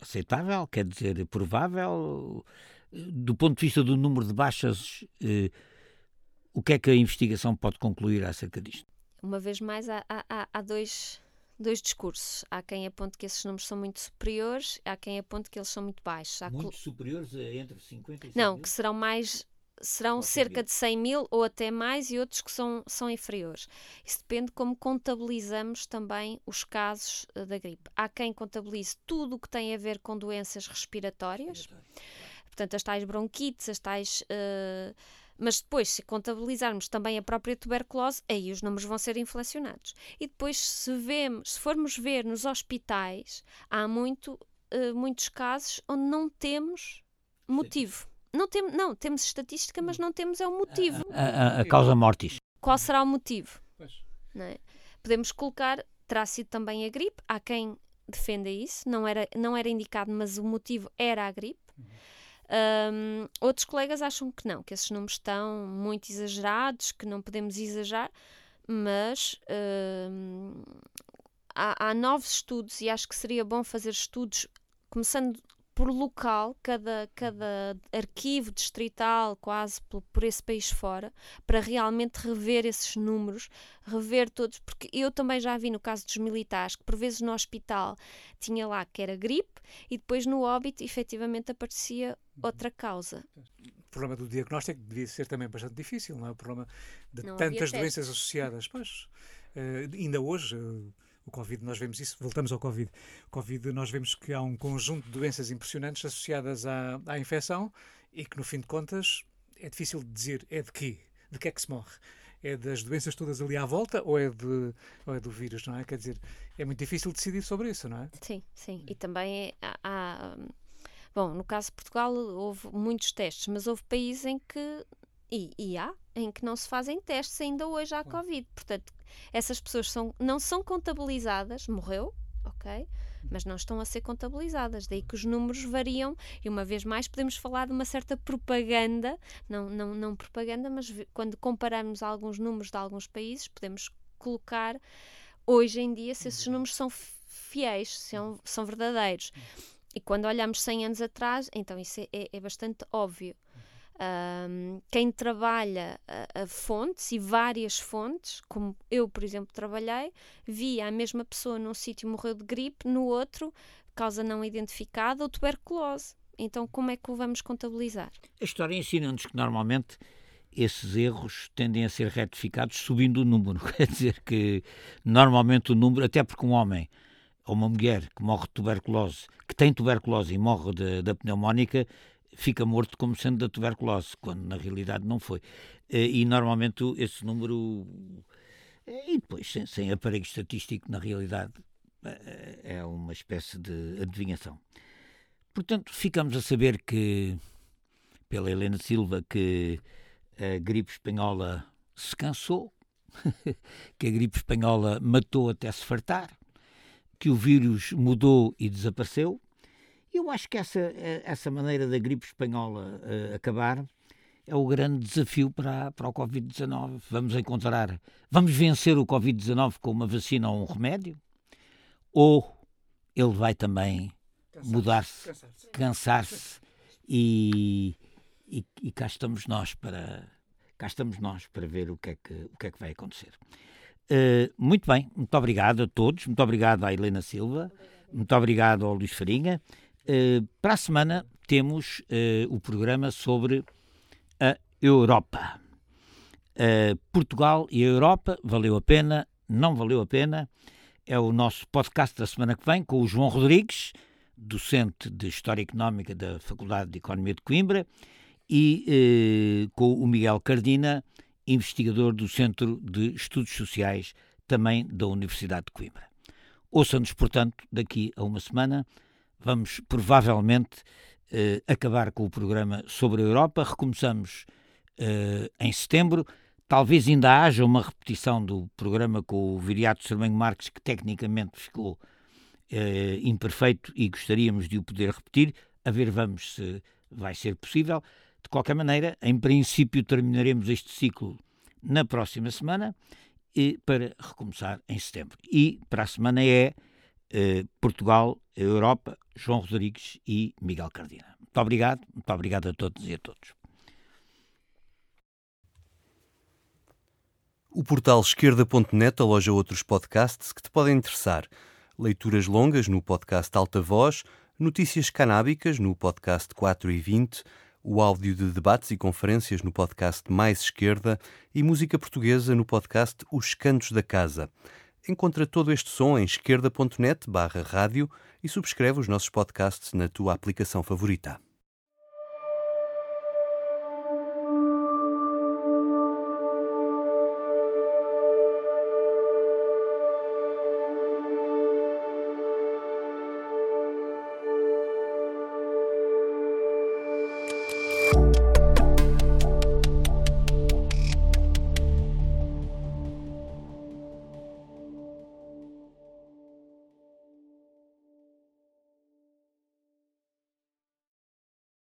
aceitável? 0.00 0.66
Quer 0.66 0.84
dizer, 0.84 1.26
provável? 1.26 2.44
Do 2.92 3.34
ponto 3.34 3.58
de 3.58 3.66
vista 3.66 3.82
do 3.82 3.96
número 3.96 4.26
de 4.26 4.34
baixas, 4.34 5.04
eh, 5.22 5.50
o 6.52 6.62
que 6.62 6.74
é 6.74 6.78
que 6.78 6.90
a 6.90 6.94
investigação 6.94 7.56
pode 7.56 7.78
concluir 7.78 8.24
acerca 8.24 8.60
disto? 8.60 8.86
Uma 9.22 9.40
vez 9.40 9.60
mais, 9.60 9.88
há, 9.88 10.04
há, 10.08 10.48
há 10.52 10.62
dois, 10.62 11.20
dois 11.58 11.80
discursos. 11.80 12.44
Há 12.50 12.60
quem 12.62 12.86
aponte 12.86 13.16
que 13.16 13.24
esses 13.24 13.44
números 13.44 13.66
são 13.66 13.78
muito 13.78 14.00
superiores, 14.00 14.80
há 14.84 14.96
quem 14.96 15.18
aponte 15.18 15.48
que 15.48 15.58
eles 15.58 15.68
são 15.68 15.82
muito 15.82 16.02
baixos. 16.02 16.42
Há 16.42 16.50
muito 16.50 16.76
superiores 16.76 17.32
entre 17.34 17.80
50 17.80 18.26
e 18.26 18.32
100 18.32 18.42
Não, 18.42 18.54
mil? 18.54 18.62
que 18.62 18.68
serão 18.68 18.92
mais 18.92 19.46
serão 19.80 20.22
cerca 20.22 20.62
de 20.62 20.70
100 20.70 20.96
mil 20.96 21.26
ou 21.28 21.42
até 21.42 21.68
mais 21.68 22.08
e 22.10 22.18
outros 22.18 22.40
que 22.40 22.52
são, 22.52 22.84
são 22.86 23.10
inferiores. 23.10 23.66
Isso 24.04 24.18
depende 24.18 24.52
como 24.52 24.76
contabilizamos 24.76 25.86
também 25.86 26.40
os 26.46 26.62
casos 26.62 27.26
uh, 27.34 27.44
da 27.44 27.58
gripe. 27.58 27.90
Há 27.96 28.08
quem 28.08 28.32
contabilize 28.32 28.96
tudo 29.04 29.34
o 29.34 29.38
que 29.40 29.48
tem 29.48 29.74
a 29.74 29.78
ver 29.78 29.98
com 29.98 30.16
doenças 30.16 30.68
respiratórias. 30.68 31.66
respiratórias 31.66 32.31
portanto, 32.52 32.74
as 32.74 32.82
tais 32.82 33.04
bronquites, 33.04 33.68
as 33.68 33.78
tais. 33.78 34.22
Uh, 34.22 34.94
mas 35.38 35.60
depois, 35.60 35.88
se 35.88 36.02
contabilizarmos 36.02 36.88
também 36.88 37.18
a 37.18 37.22
própria 37.22 37.56
tuberculose, 37.56 38.22
aí 38.28 38.52
os 38.52 38.62
números 38.62 38.84
vão 38.84 38.98
ser 38.98 39.16
inflacionados. 39.16 39.94
E 40.20 40.26
depois, 40.26 40.58
se, 40.58 40.94
vemos, 40.94 41.54
se 41.54 41.58
formos 41.60 41.96
ver 41.96 42.24
nos 42.24 42.44
hospitais, 42.44 43.42
há 43.68 43.88
muito, 43.88 44.38
uh, 44.72 44.94
muitos 44.94 45.28
casos 45.30 45.80
onde 45.88 46.02
não 46.02 46.28
temos 46.28 47.02
motivo. 47.48 48.06
Não, 48.32 48.46
tem, 48.46 48.62
não, 48.70 48.94
temos 48.94 49.24
estatística, 49.24 49.82
mas 49.82 49.98
não 49.98 50.12
temos 50.12 50.40
é 50.40 50.46
o 50.46 50.56
motivo. 50.56 51.04
A, 51.12 51.22
a, 51.22 51.60
a 51.60 51.64
causa 51.64 51.94
mortis. 51.94 52.36
Qual 52.60 52.78
será 52.78 53.02
o 53.02 53.06
motivo? 53.06 53.60
É? 54.36 54.58
Podemos 55.02 55.32
colocar, 55.32 55.84
terá 56.06 56.24
sido 56.24 56.46
também 56.46 56.86
a 56.86 56.88
gripe, 56.88 57.22
há 57.26 57.40
quem 57.40 57.76
defenda 58.08 58.48
isso, 58.48 58.88
não 58.88 59.06
era, 59.06 59.28
não 59.36 59.56
era 59.56 59.68
indicado, 59.68 60.10
mas 60.10 60.38
o 60.38 60.44
motivo 60.44 60.90
era 60.96 61.26
a 61.26 61.32
gripe. 61.32 61.60
Uhum. 61.76 61.84
Um, 62.52 63.26
outros 63.40 63.64
colegas 63.64 64.02
acham 64.02 64.30
que 64.30 64.46
não, 64.46 64.62
que 64.62 64.74
esses 64.74 64.90
números 64.90 65.12
estão 65.12 65.66
muito 65.66 66.10
exagerados, 66.10 66.92
que 66.92 67.06
não 67.06 67.22
podemos 67.22 67.56
exagerar, 67.56 68.10
mas 68.66 69.40
há, 71.54 71.88
há 71.88 71.94
novos 71.94 72.30
estudos 72.30 72.80
e 72.82 72.90
acho 72.90 73.08
que 73.08 73.16
seria 73.16 73.44
bom 73.44 73.64
fazer 73.64 73.90
estudos 73.90 74.46
começando 74.90 75.40
por 75.82 75.90
local, 75.90 76.56
cada, 76.62 77.10
cada 77.12 77.76
arquivo 77.92 78.52
distrital, 78.52 79.34
quase 79.34 79.82
por, 79.82 80.00
por 80.12 80.22
esse 80.22 80.40
país 80.40 80.70
fora, 80.70 81.12
para 81.44 81.58
realmente 81.58 82.18
rever 82.18 82.64
esses 82.64 82.94
números, 82.94 83.48
rever 83.84 84.30
todos, 84.30 84.60
porque 84.60 84.88
eu 84.92 85.10
também 85.10 85.40
já 85.40 85.58
vi 85.58 85.70
no 85.70 85.80
caso 85.80 86.06
dos 86.06 86.18
militares 86.18 86.76
que 86.76 86.84
por 86.84 86.94
vezes 86.94 87.20
no 87.20 87.32
hospital 87.32 87.96
tinha 88.38 88.64
lá 88.68 88.84
que 88.84 89.02
era 89.02 89.16
gripe 89.16 89.60
e 89.90 89.98
depois 89.98 90.24
no 90.24 90.42
óbito 90.42 90.84
efetivamente 90.84 91.50
aparecia 91.50 92.16
outra 92.40 92.70
causa. 92.70 93.24
O 93.36 93.90
problema 93.90 94.14
do 94.14 94.28
diagnóstico 94.28 94.80
devia 94.80 95.08
ser 95.08 95.26
também 95.26 95.48
bastante 95.48 95.74
difícil, 95.74 96.14
não 96.14 96.28
é? 96.28 96.30
O 96.30 96.36
problema 96.36 96.68
de 97.12 97.24
não 97.24 97.36
tantas 97.36 97.72
doenças 97.72 98.08
associadas. 98.08 98.68
Pois, 98.68 99.08
uh, 99.56 99.92
ainda 99.92 100.20
hoje. 100.20 100.54
Uh, 100.54 100.94
o 101.26 101.30
Covid, 101.30 101.64
nós 101.64 101.78
vemos 101.78 102.00
isso, 102.00 102.16
voltamos 102.20 102.52
ao 102.52 102.58
Covid. 102.58 102.90
O 103.26 103.30
Covid, 103.30 103.72
nós 103.72 103.90
vemos 103.90 104.14
que 104.14 104.32
há 104.32 104.40
um 104.40 104.56
conjunto 104.56 105.04
de 105.04 105.10
doenças 105.10 105.50
impressionantes 105.50 106.04
associadas 106.04 106.66
à, 106.66 107.00
à 107.06 107.18
infecção 107.18 107.72
e 108.12 108.24
que, 108.24 108.36
no 108.36 108.44
fim 108.44 108.60
de 108.60 108.66
contas, 108.66 109.22
é 109.56 109.68
difícil 109.68 110.02
de 110.02 110.10
dizer 110.10 110.46
é 110.50 110.62
de 110.62 110.72
quê? 110.72 110.98
De 111.30 111.38
que 111.38 111.48
é 111.48 111.50
que 111.50 111.60
se 111.60 111.70
morre? 111.70 111.92
É 112.42 112.56
das 112.56 112.82
doenças 112.82 113.14
todas 113.14 113.40
ali 113.40 113.56
à 113.56 113.64
volta 113.64 114.02
ou 114.02 114.18
é, 114.18 114.28
de, 114.28 114.74
ou 115.06 115.14
é 115.14 115.20
do 115.20 115.30
vírus, 115.30 115.64
não 115.66 115.78
é? 115.78 115.84
Quer 115.84 115.96
dizer, 115.96 116.18
é 116.58 116.64
muito 116.64 116.80
difícil 116.80 117.12
decidir 117.12 117.42
sobre 117.42 117.70
isso, 117.70 117.88
não 117.88 118.02
é? 118.02 118.10
Sim, 118.20 118.42
sim. 118.52 118.84
E 118.88 118.94
também 118.96 119.48
é, 119.48 119.54
há, 119.62 119.78
há 119.84 120.36
Bom, 121.14 121.34
no 121.34 121.44
caso 121.44 121.66
de 121.66 121.72
Portugal 121.72 122.12
houve 122.14 122.68
muitos 122.72 123.12
testes, 123.12 123.46
mas 123.48 123.66
houve 123.66 123.82
países 123.84 124.24
em 124.24 124.38
que 124.38 124.86
e, 125.30 125.50
e, 125.58 125.78
há 125.78 125.92
em 126.14 126.30
que 126.30 126.44
não 126.44 126.54
se 126.56 126.68
fazem 126.68 127.00
testes 127.00 127.40
ainda 127.40 127.66
hoje 127.66 127.94
à 127.94 128.04
Covid. 128.04 128.46
Portanto, 128.54 128.92
essas 129.32 129.60
pessoas 129.60 129.90
são, 129.90 130.14
não 130.18 130.38
são 130.38 130.62
contabilizadas, 130.62 131.66
morreu, 131.68 132.14
ok? 132.44 132.86
Mas 133.30 133.44
não 133.44 133.56
estão 133.56 133.80
a 133.80 133.84
ser 133.84 134.00
contabilizadas. 134.00 134.86
Daí 134.86 135.02
que 135.02 135.14
os 135.14 135.24
números 135.24 135.64
variam, 135.64 136.16
e 136.44 136.48
uma 136.48 136.64
vez 136.64 136.84
mais 136.84 137.08
podemos 137.08 137.36
falar 137.36 137.66
de 137.66 137.72
uma 137.72 137.84
certa 137.84 138.16
propaganda, 138.16 139.18
não, 139.48 139.70
não, 139.70 139.94
não 139.94 140.16
propaganda, 140.16 140.68
mas 140.68 140.92
quando 141.14 141.36
comparamos 141.36 142.02
alguns 142.02 142.38
números 142.38 142.70
de 142.70 142.76
alguns 142.76 143.06
países, 143.06 143.48
podemos 143.48 143.90
colocar 144.18 144.80
hoje 145.46 145.80
em 145.80 145.92
dia 145.92 146.14
se 146.14 146.28
esses 146.28 146.46
números 146.46 146.74
são 146.74 146.88
fiéis, 146.90 147.98
são, 147.98 148.38
são 148.44 148.64
verdadeiros. 148.64 149.32
E 149.94 150.00
quando 150.00 150.24
olhamos 150.24 150.60
100 150.62 150.86
anos 150.86 151.02
atrás, 151.02 151.50
então 151.54 151.78
isso 151.78 152.00
é, 152.00 152.08
é, 152.12 152.28
é 152.32 152.40
bastante 152.40 152.84
óbvio. 152.90 153.36
Um, 154.02 154.80
quem 154.90 155.12
trabalha 155.12 156.00
a, 156.08 156.42
a, 156.42 156.46
fontes 156.48 157.12
e 157.12 157.20
várias 157.20 157.78
fontes, 157.78 158.40
como 158.48 158.74
eu, 158.90 159.08
por 159.08 159.22
exemplo, 159.22 159.54
trabalhei, 159.54 160.12
via 160.44 160.88
a 160.88 160.90
mesma 160.90 161.24
pessoa 161.24 161.56
num 161.56 161.72
sítio 161.72 162.08
morreu 162.08 162.34
de 162.34 162.44
gripe, 162.44 162.88
no 162.88 163.04
outro, 163.04 163.54
causa 163.94 164.24
não 164.24 164.44
identificada 164.44 165.22
ou 165.22 165.28
tuberculose. 165.28 166.16
Então, 166.36 166.66
como 166.66 166.90
é 166.90 166.96
que 166.96 167.10
o 167.10 167.14
vamos 167.14 167.42
contabilizar? 167.42 168.10
A 168.40 168.44
história 168.44 168.74
ensina-nos 168.74 169.26
que 169.26 169.36
normalmente 169.36 169.98
esses 170.50 170.96
erros 170.96 171.50
tendem 171.54 171.84
a 171.84 171.88
ser 171.88 172.08
retificados 172.08 172.78
subindo 172.78 173.18
o 173.18 173.24
número. 173.24 173.60
Quer 173.76 173.86
dizer 173.86 174.20
que 174.24 174.64
normalmente 175.04 175.70
o 175.70 175.74
número, 175.76 176.04
até 176.04 176.24
porque 176.24 176.44
um 176.44 176.50
homem 176.50 176.88
ou 177.44 177.54
uma 177.54 177.68
mulher 177.68 178.08
que 178.16 178.22
morre 178.22 178.44
de 178.44 178.54
tuberculose, 178.54 179.26
que 179.46 179.54
tem 179.54 179.72
tuberculose 179.72 180.34
e 180.34 180.38
morre 180.38 181.02
da 181.02 181.14
pneumónica, 181.14 181.86
fica 182.34 182.64
morto 182.64 182.96
como 182.96 183.14
sendo 183.14 183.38
da 183.38 183.48
tuberculose, 183.48 184.16
quando 184.20 184.44
na 184.44 184.56
realidade 184.56 185.06
não 185.06 185.18
foi. 185.18 185.40
Eh, 185.88 186.06
e 186.06 186.24
normalmente 186.24 186.84
esse 186.96 187.24
número. 187.24 187.86
Eh, 188.86 189.12
e 189.12 189.18
depois, 189.18 189.50
sem, 189.50 189.66
sem 189.66 189.90
aparelho 189.92 190.22
estatístico, 190.22 190.90
na 190.90 190.98
realidade, 190.98 191.52
eh, 192.04 192.60
é 192.64 192.84
uma 192.84 193.12
espécie 193.12 193.58
de 193.58 194.00
adivinhação. 194.00 194.58
Portanto, 195.52 195.92
ficamos 195.92 196.34
a 196.36 196.40
saber 196.40 196.82
que, 196.82 197.36
pela 198.28 198.50
Helena 198.50 198.78
Silva, 198.78 199.22
que 199.28 199.78
a 200.38 200.58
gripe 200.58 200.90
espanhola 200.90 201.66
se 201.94 202.16
cansou, 202.16 202.72
que 203.98 204.06
a 204.06 204.10
gripe 204.10 204.38
espanhola 204.38 204.98
matou 205.00 205.50
até 205.50 205.70
se 205.70 205.84
fartar, 205.84 206.30
que 207.18 207.28
o 207.28 207.34
vírus 207.34 207.92
mudou 207.92 208.54
e 208.58 208.70
desapareceu, 208.70 209.41
eu 210.12 210.30
acho 210.30 210.48
que 210.48 210.58
essa, 210.58 210.78
eh, 210.80 211.22
essa 211.24 211.50
maneira 211.50 211.86
da 211.86 211.98
gripe 211.98 212.26
espanhola 212.26 213.00
uh, 213.02 213.34
acabar 213.34 213.84
é 214.46 214.54
o 214.54 214.66
grande 214.66 215.06
desafio 215.06 215.50
para, 215.50 215.90
para 215.92 216.08
o 216.08 216.12
Covid-19. 216.12 217.00
Vamos 217.10 217.34
encontrar, 217.34 218.00
vamos 218.30 218.52
vencer 218.52 218.98
o 218.98 219.06
Covid-19 219.06 219.76
com 219.80 219.90
uma 219.90 220.06
vacina 220.06 220.50
ou 220.50 220.62
um 220.62 220.64
remédio? 220.64 221.16
Ou 222.12 222.56
ele 223.14 223.32
vai 223.32 223.54
também 223.54 224.12
mudar-se, 224.64 225.28
cansar-se, 225.70 225.70
cansar 225.70 226.62
e, 227.08 227.96
e, 228.46 228.64
e, 228.82 228.92
cá 228.92 229.06
estamos 229.06 229.46
nós 229.46 229.74
para 229.74 230.28
cá 230.76 230.86
estamos 230.86 231.18
nós 231.18 231.46
para 231.46 231.66
ver 231.66 231.90
o 231.90 231.96
que 231.96 232.10
é 232.10 232.16
que, 232.16 232.34
o 232.52 232.56
que, 232.58 232.66
é 232.66 232.70
que 232.70 232.78
vai 232.78 232.90
acontecer. 232.90 233.30
Uh, 234.10 234.52
muito 234.58 234.86
bem, 234.86 235.10
muito 235.16 235.34
obrigado 235.34 235.84
a 235.84 235.86
todos, 235.86 236.26
muito 236.26 236.42
obrigado 236.42 236.84
à 236.84 236.92
Helena 236.92 237.22
Silva, 237.22 237.70
muito 238.12 238.34
obrigado 238.34 238.84
ao 238.84 238.92
Luís 238.92 239.12
Farinha. 239.12 239.60
Uh, 240.02 240.46
para 240.60 240.74
a 240.74 240.76
semana 240.76 241.24
temos 241.46 242.00
uh, 242.00 242.52
o 242.52 242.60
programa 242.60 243.10
sobre 243.12 243.64
a 244.40 244.56
Europa. 244.80 245.60
Uh, 246.56 246.96
Portugal 247.12 247.68
e 247.70 247.84
a 247.84 247.86
Europa, 247.86 248.36
valeu 248.42 248.74
a 248.74 248.80
pena, 248.80 249.28
não 249.48 249.76
valeu 249.76 250.00
a 250.00 250.06
pena. 250.06 250.50
É 251.06 251.18
o 251.18 251.32
nosso 251.32 251.66
podcast 251.68 252.16
da 252.16 252.26
semana 252.26 252.56
que 252.56 252.66
vem 252.66 252.82
com 252.82 253.00
o 253.00 253.06
João 253.06 253.28
Rodrigues, 253.28 253.92
docente 254.36 255.08
de 255.08 255.28
História 255.28 255.62
Económica 255.62 256.14
da 256.14 256.38
Faculdade 256.40 256.90
de 256.90 256.98
Economia 256.98 257.34
de 257.34 257.42
Coimbra, 257.42 257.86
e 258.48 259.68
com 259.74 259.94
o 259.94 260.06
Miguel 260.06 260.40
Cardina, 260.40 261.02
investigador 261.46 262.12
do 262.12 262.28
Centro 262.28 262.80
de 262.82 263.14
Estudos 263.14 263.52
Sociais, 263.52 264.14
também 264.46 264.86
da 264.86 265.06
Universidade 265.06 265.66
de 265.66 265.72
Coimbra. 265.72 266.06
Ouça-nos, 266.70 267.12
portanto, 267.12 267.64
daqui 267.70 268.12
a 268.16 268.22
uma 268.22 268.40
semana 268.40 268.86
vamos 269.44 269.80
provavelmente 269.88 270.82
uh, 271.32 271.62
acabar 271.66 272.12
com 272.12 272.24
o 272.24 272.30
programa 272.30 272.82
sobre 272.86 273.22
a 273.22 273.24
Europa. 273.24 273.64
Recomeçamos 273.64 274.46
uh, 274.98 275.50
em 275.60 275.72
setembro. 275.72 276.26
Talvez 276.68 277.08
ainda 277.08 277.42
haja 277.42 277.64
uma 277.64 277.82
repetição 277.82 278.44
do 278.44 278.68
programa 278.76 279.22
com 279.22 279.54
o 279.54 279.58
Viriato 279.58 280.06
Sermenho 280.06 280.34
Marques, 280.34 280.68
que 280.68 280.80
tecnicamente 280.80 281.58
ficou 281.58 281.92
uh, 281.92 283.18
imperfeito 283.22 283.92
e 283.94 284.08
gostaríamos 284.08 284.68
de 284.68 284.78
o 284.78 284.82
poder 284.82 285.10
repetir. 285.10 285.54
A 285.84 285.90
ver, 285.90 286.10
vamos 286.10 286.54
se 286.54 286.82
vai 287.10 287.34
ser 287.34 287.56
possível. 287.56 288.02
De 288.42 288.48
qualquer 288.48 288.74
maneira, 288.74 289.16
em 289.20 289.38
princípio, 289.38 290.02
terminaremos 290.02 290.68
este 290.68 290.90
ciclo 290.90 291.38
na 291.82 292.04
próxima 292.04 292.50
semana 292.50 292.94
e 293.54 293.78
para 293.84 294.14
recomeçar 294.18 294.80
em 294.88 294.98
setembro. 294.98 295.36
E 295.50 295.80
para 295.90 296.04
a 296.04 296.06
semana 296.06 296.42
é 296.42 296.72
eh, 297.32 297.64
Portugal, 297.80 298.38
Europa, 298.54 299.18
João 299.34 299.60
Rodrigues 299.60 300.18
e 300.26 300.54
Miguel 300.60 300.90
Cardina. 300.90 301.34
Muito 301.40 301.60
obrigado, 301.60 302.00
muito 302.14 302.32
obrigado 302.32 302.68
a 302.68 302.74
todos 302.74 303.06
e 303.06 303.14
a 303.14 303.18
todos. 303.18 303.54
O 307.70 307.82
portal 307.82 308.20
esquerda.net 308.20 309.22
aloja 309.22 309.50
outros 309.50 309.82
podcasts 309.82 310.52
que 310.52 310.60
te 310.60 310.70
podem 310.70 310.98
interessar. 310.98 311.48
Leituras 311.98 312.46
longas 312.46 312.86
no 312.86 313.00
podcast 313.00 313.56
Alta 313.56 313.80
Voz, 313.80 314.24
notícias 314.58 315.08
canábicas 315.08 315.78
no 315.78 315.96
podcast 315.96 316.54
4 316.54 316.90
e 316.90 316.98
20, 316.98 317.42
o 317.82 318.02
áudio 318.02 318.34
de 318.34 318.50
debates 318.50 318.90
e 318.90 318.96
conferências 318.96 319.62
no 319.62 319.72
podcast 319.72 320.30
Mais 320.30 320.60
Esquerda 320.60 321.18
e 321.54 321.62
música 321.62 321.98
portuguesa 321.98 322.54
no 322.54 322.64
podcast 322.64 323.24
Os 323.32 323.54
Cantos 323.54 323.92
da 323.92 324.02
Casa. 324.02 324.50
Encontra 325.08 325.44
todo 325.44 325.72
este 325.72 325.90
som 325.90 326.16
em 326.16 326.24
esquerda.net 326.24 327.28
barra 327.28 327.60
rádio 327.62 328.08
e 328.40 328.48
subscreve 328.48 329.00
os 329.00 329.08
nossos 329.08 329.28
podcasts 329.28 329.92
na 329.94 330.08
tua 330.08 330.32
aplicação 330.32 330.80
favorita. 330.80 331.40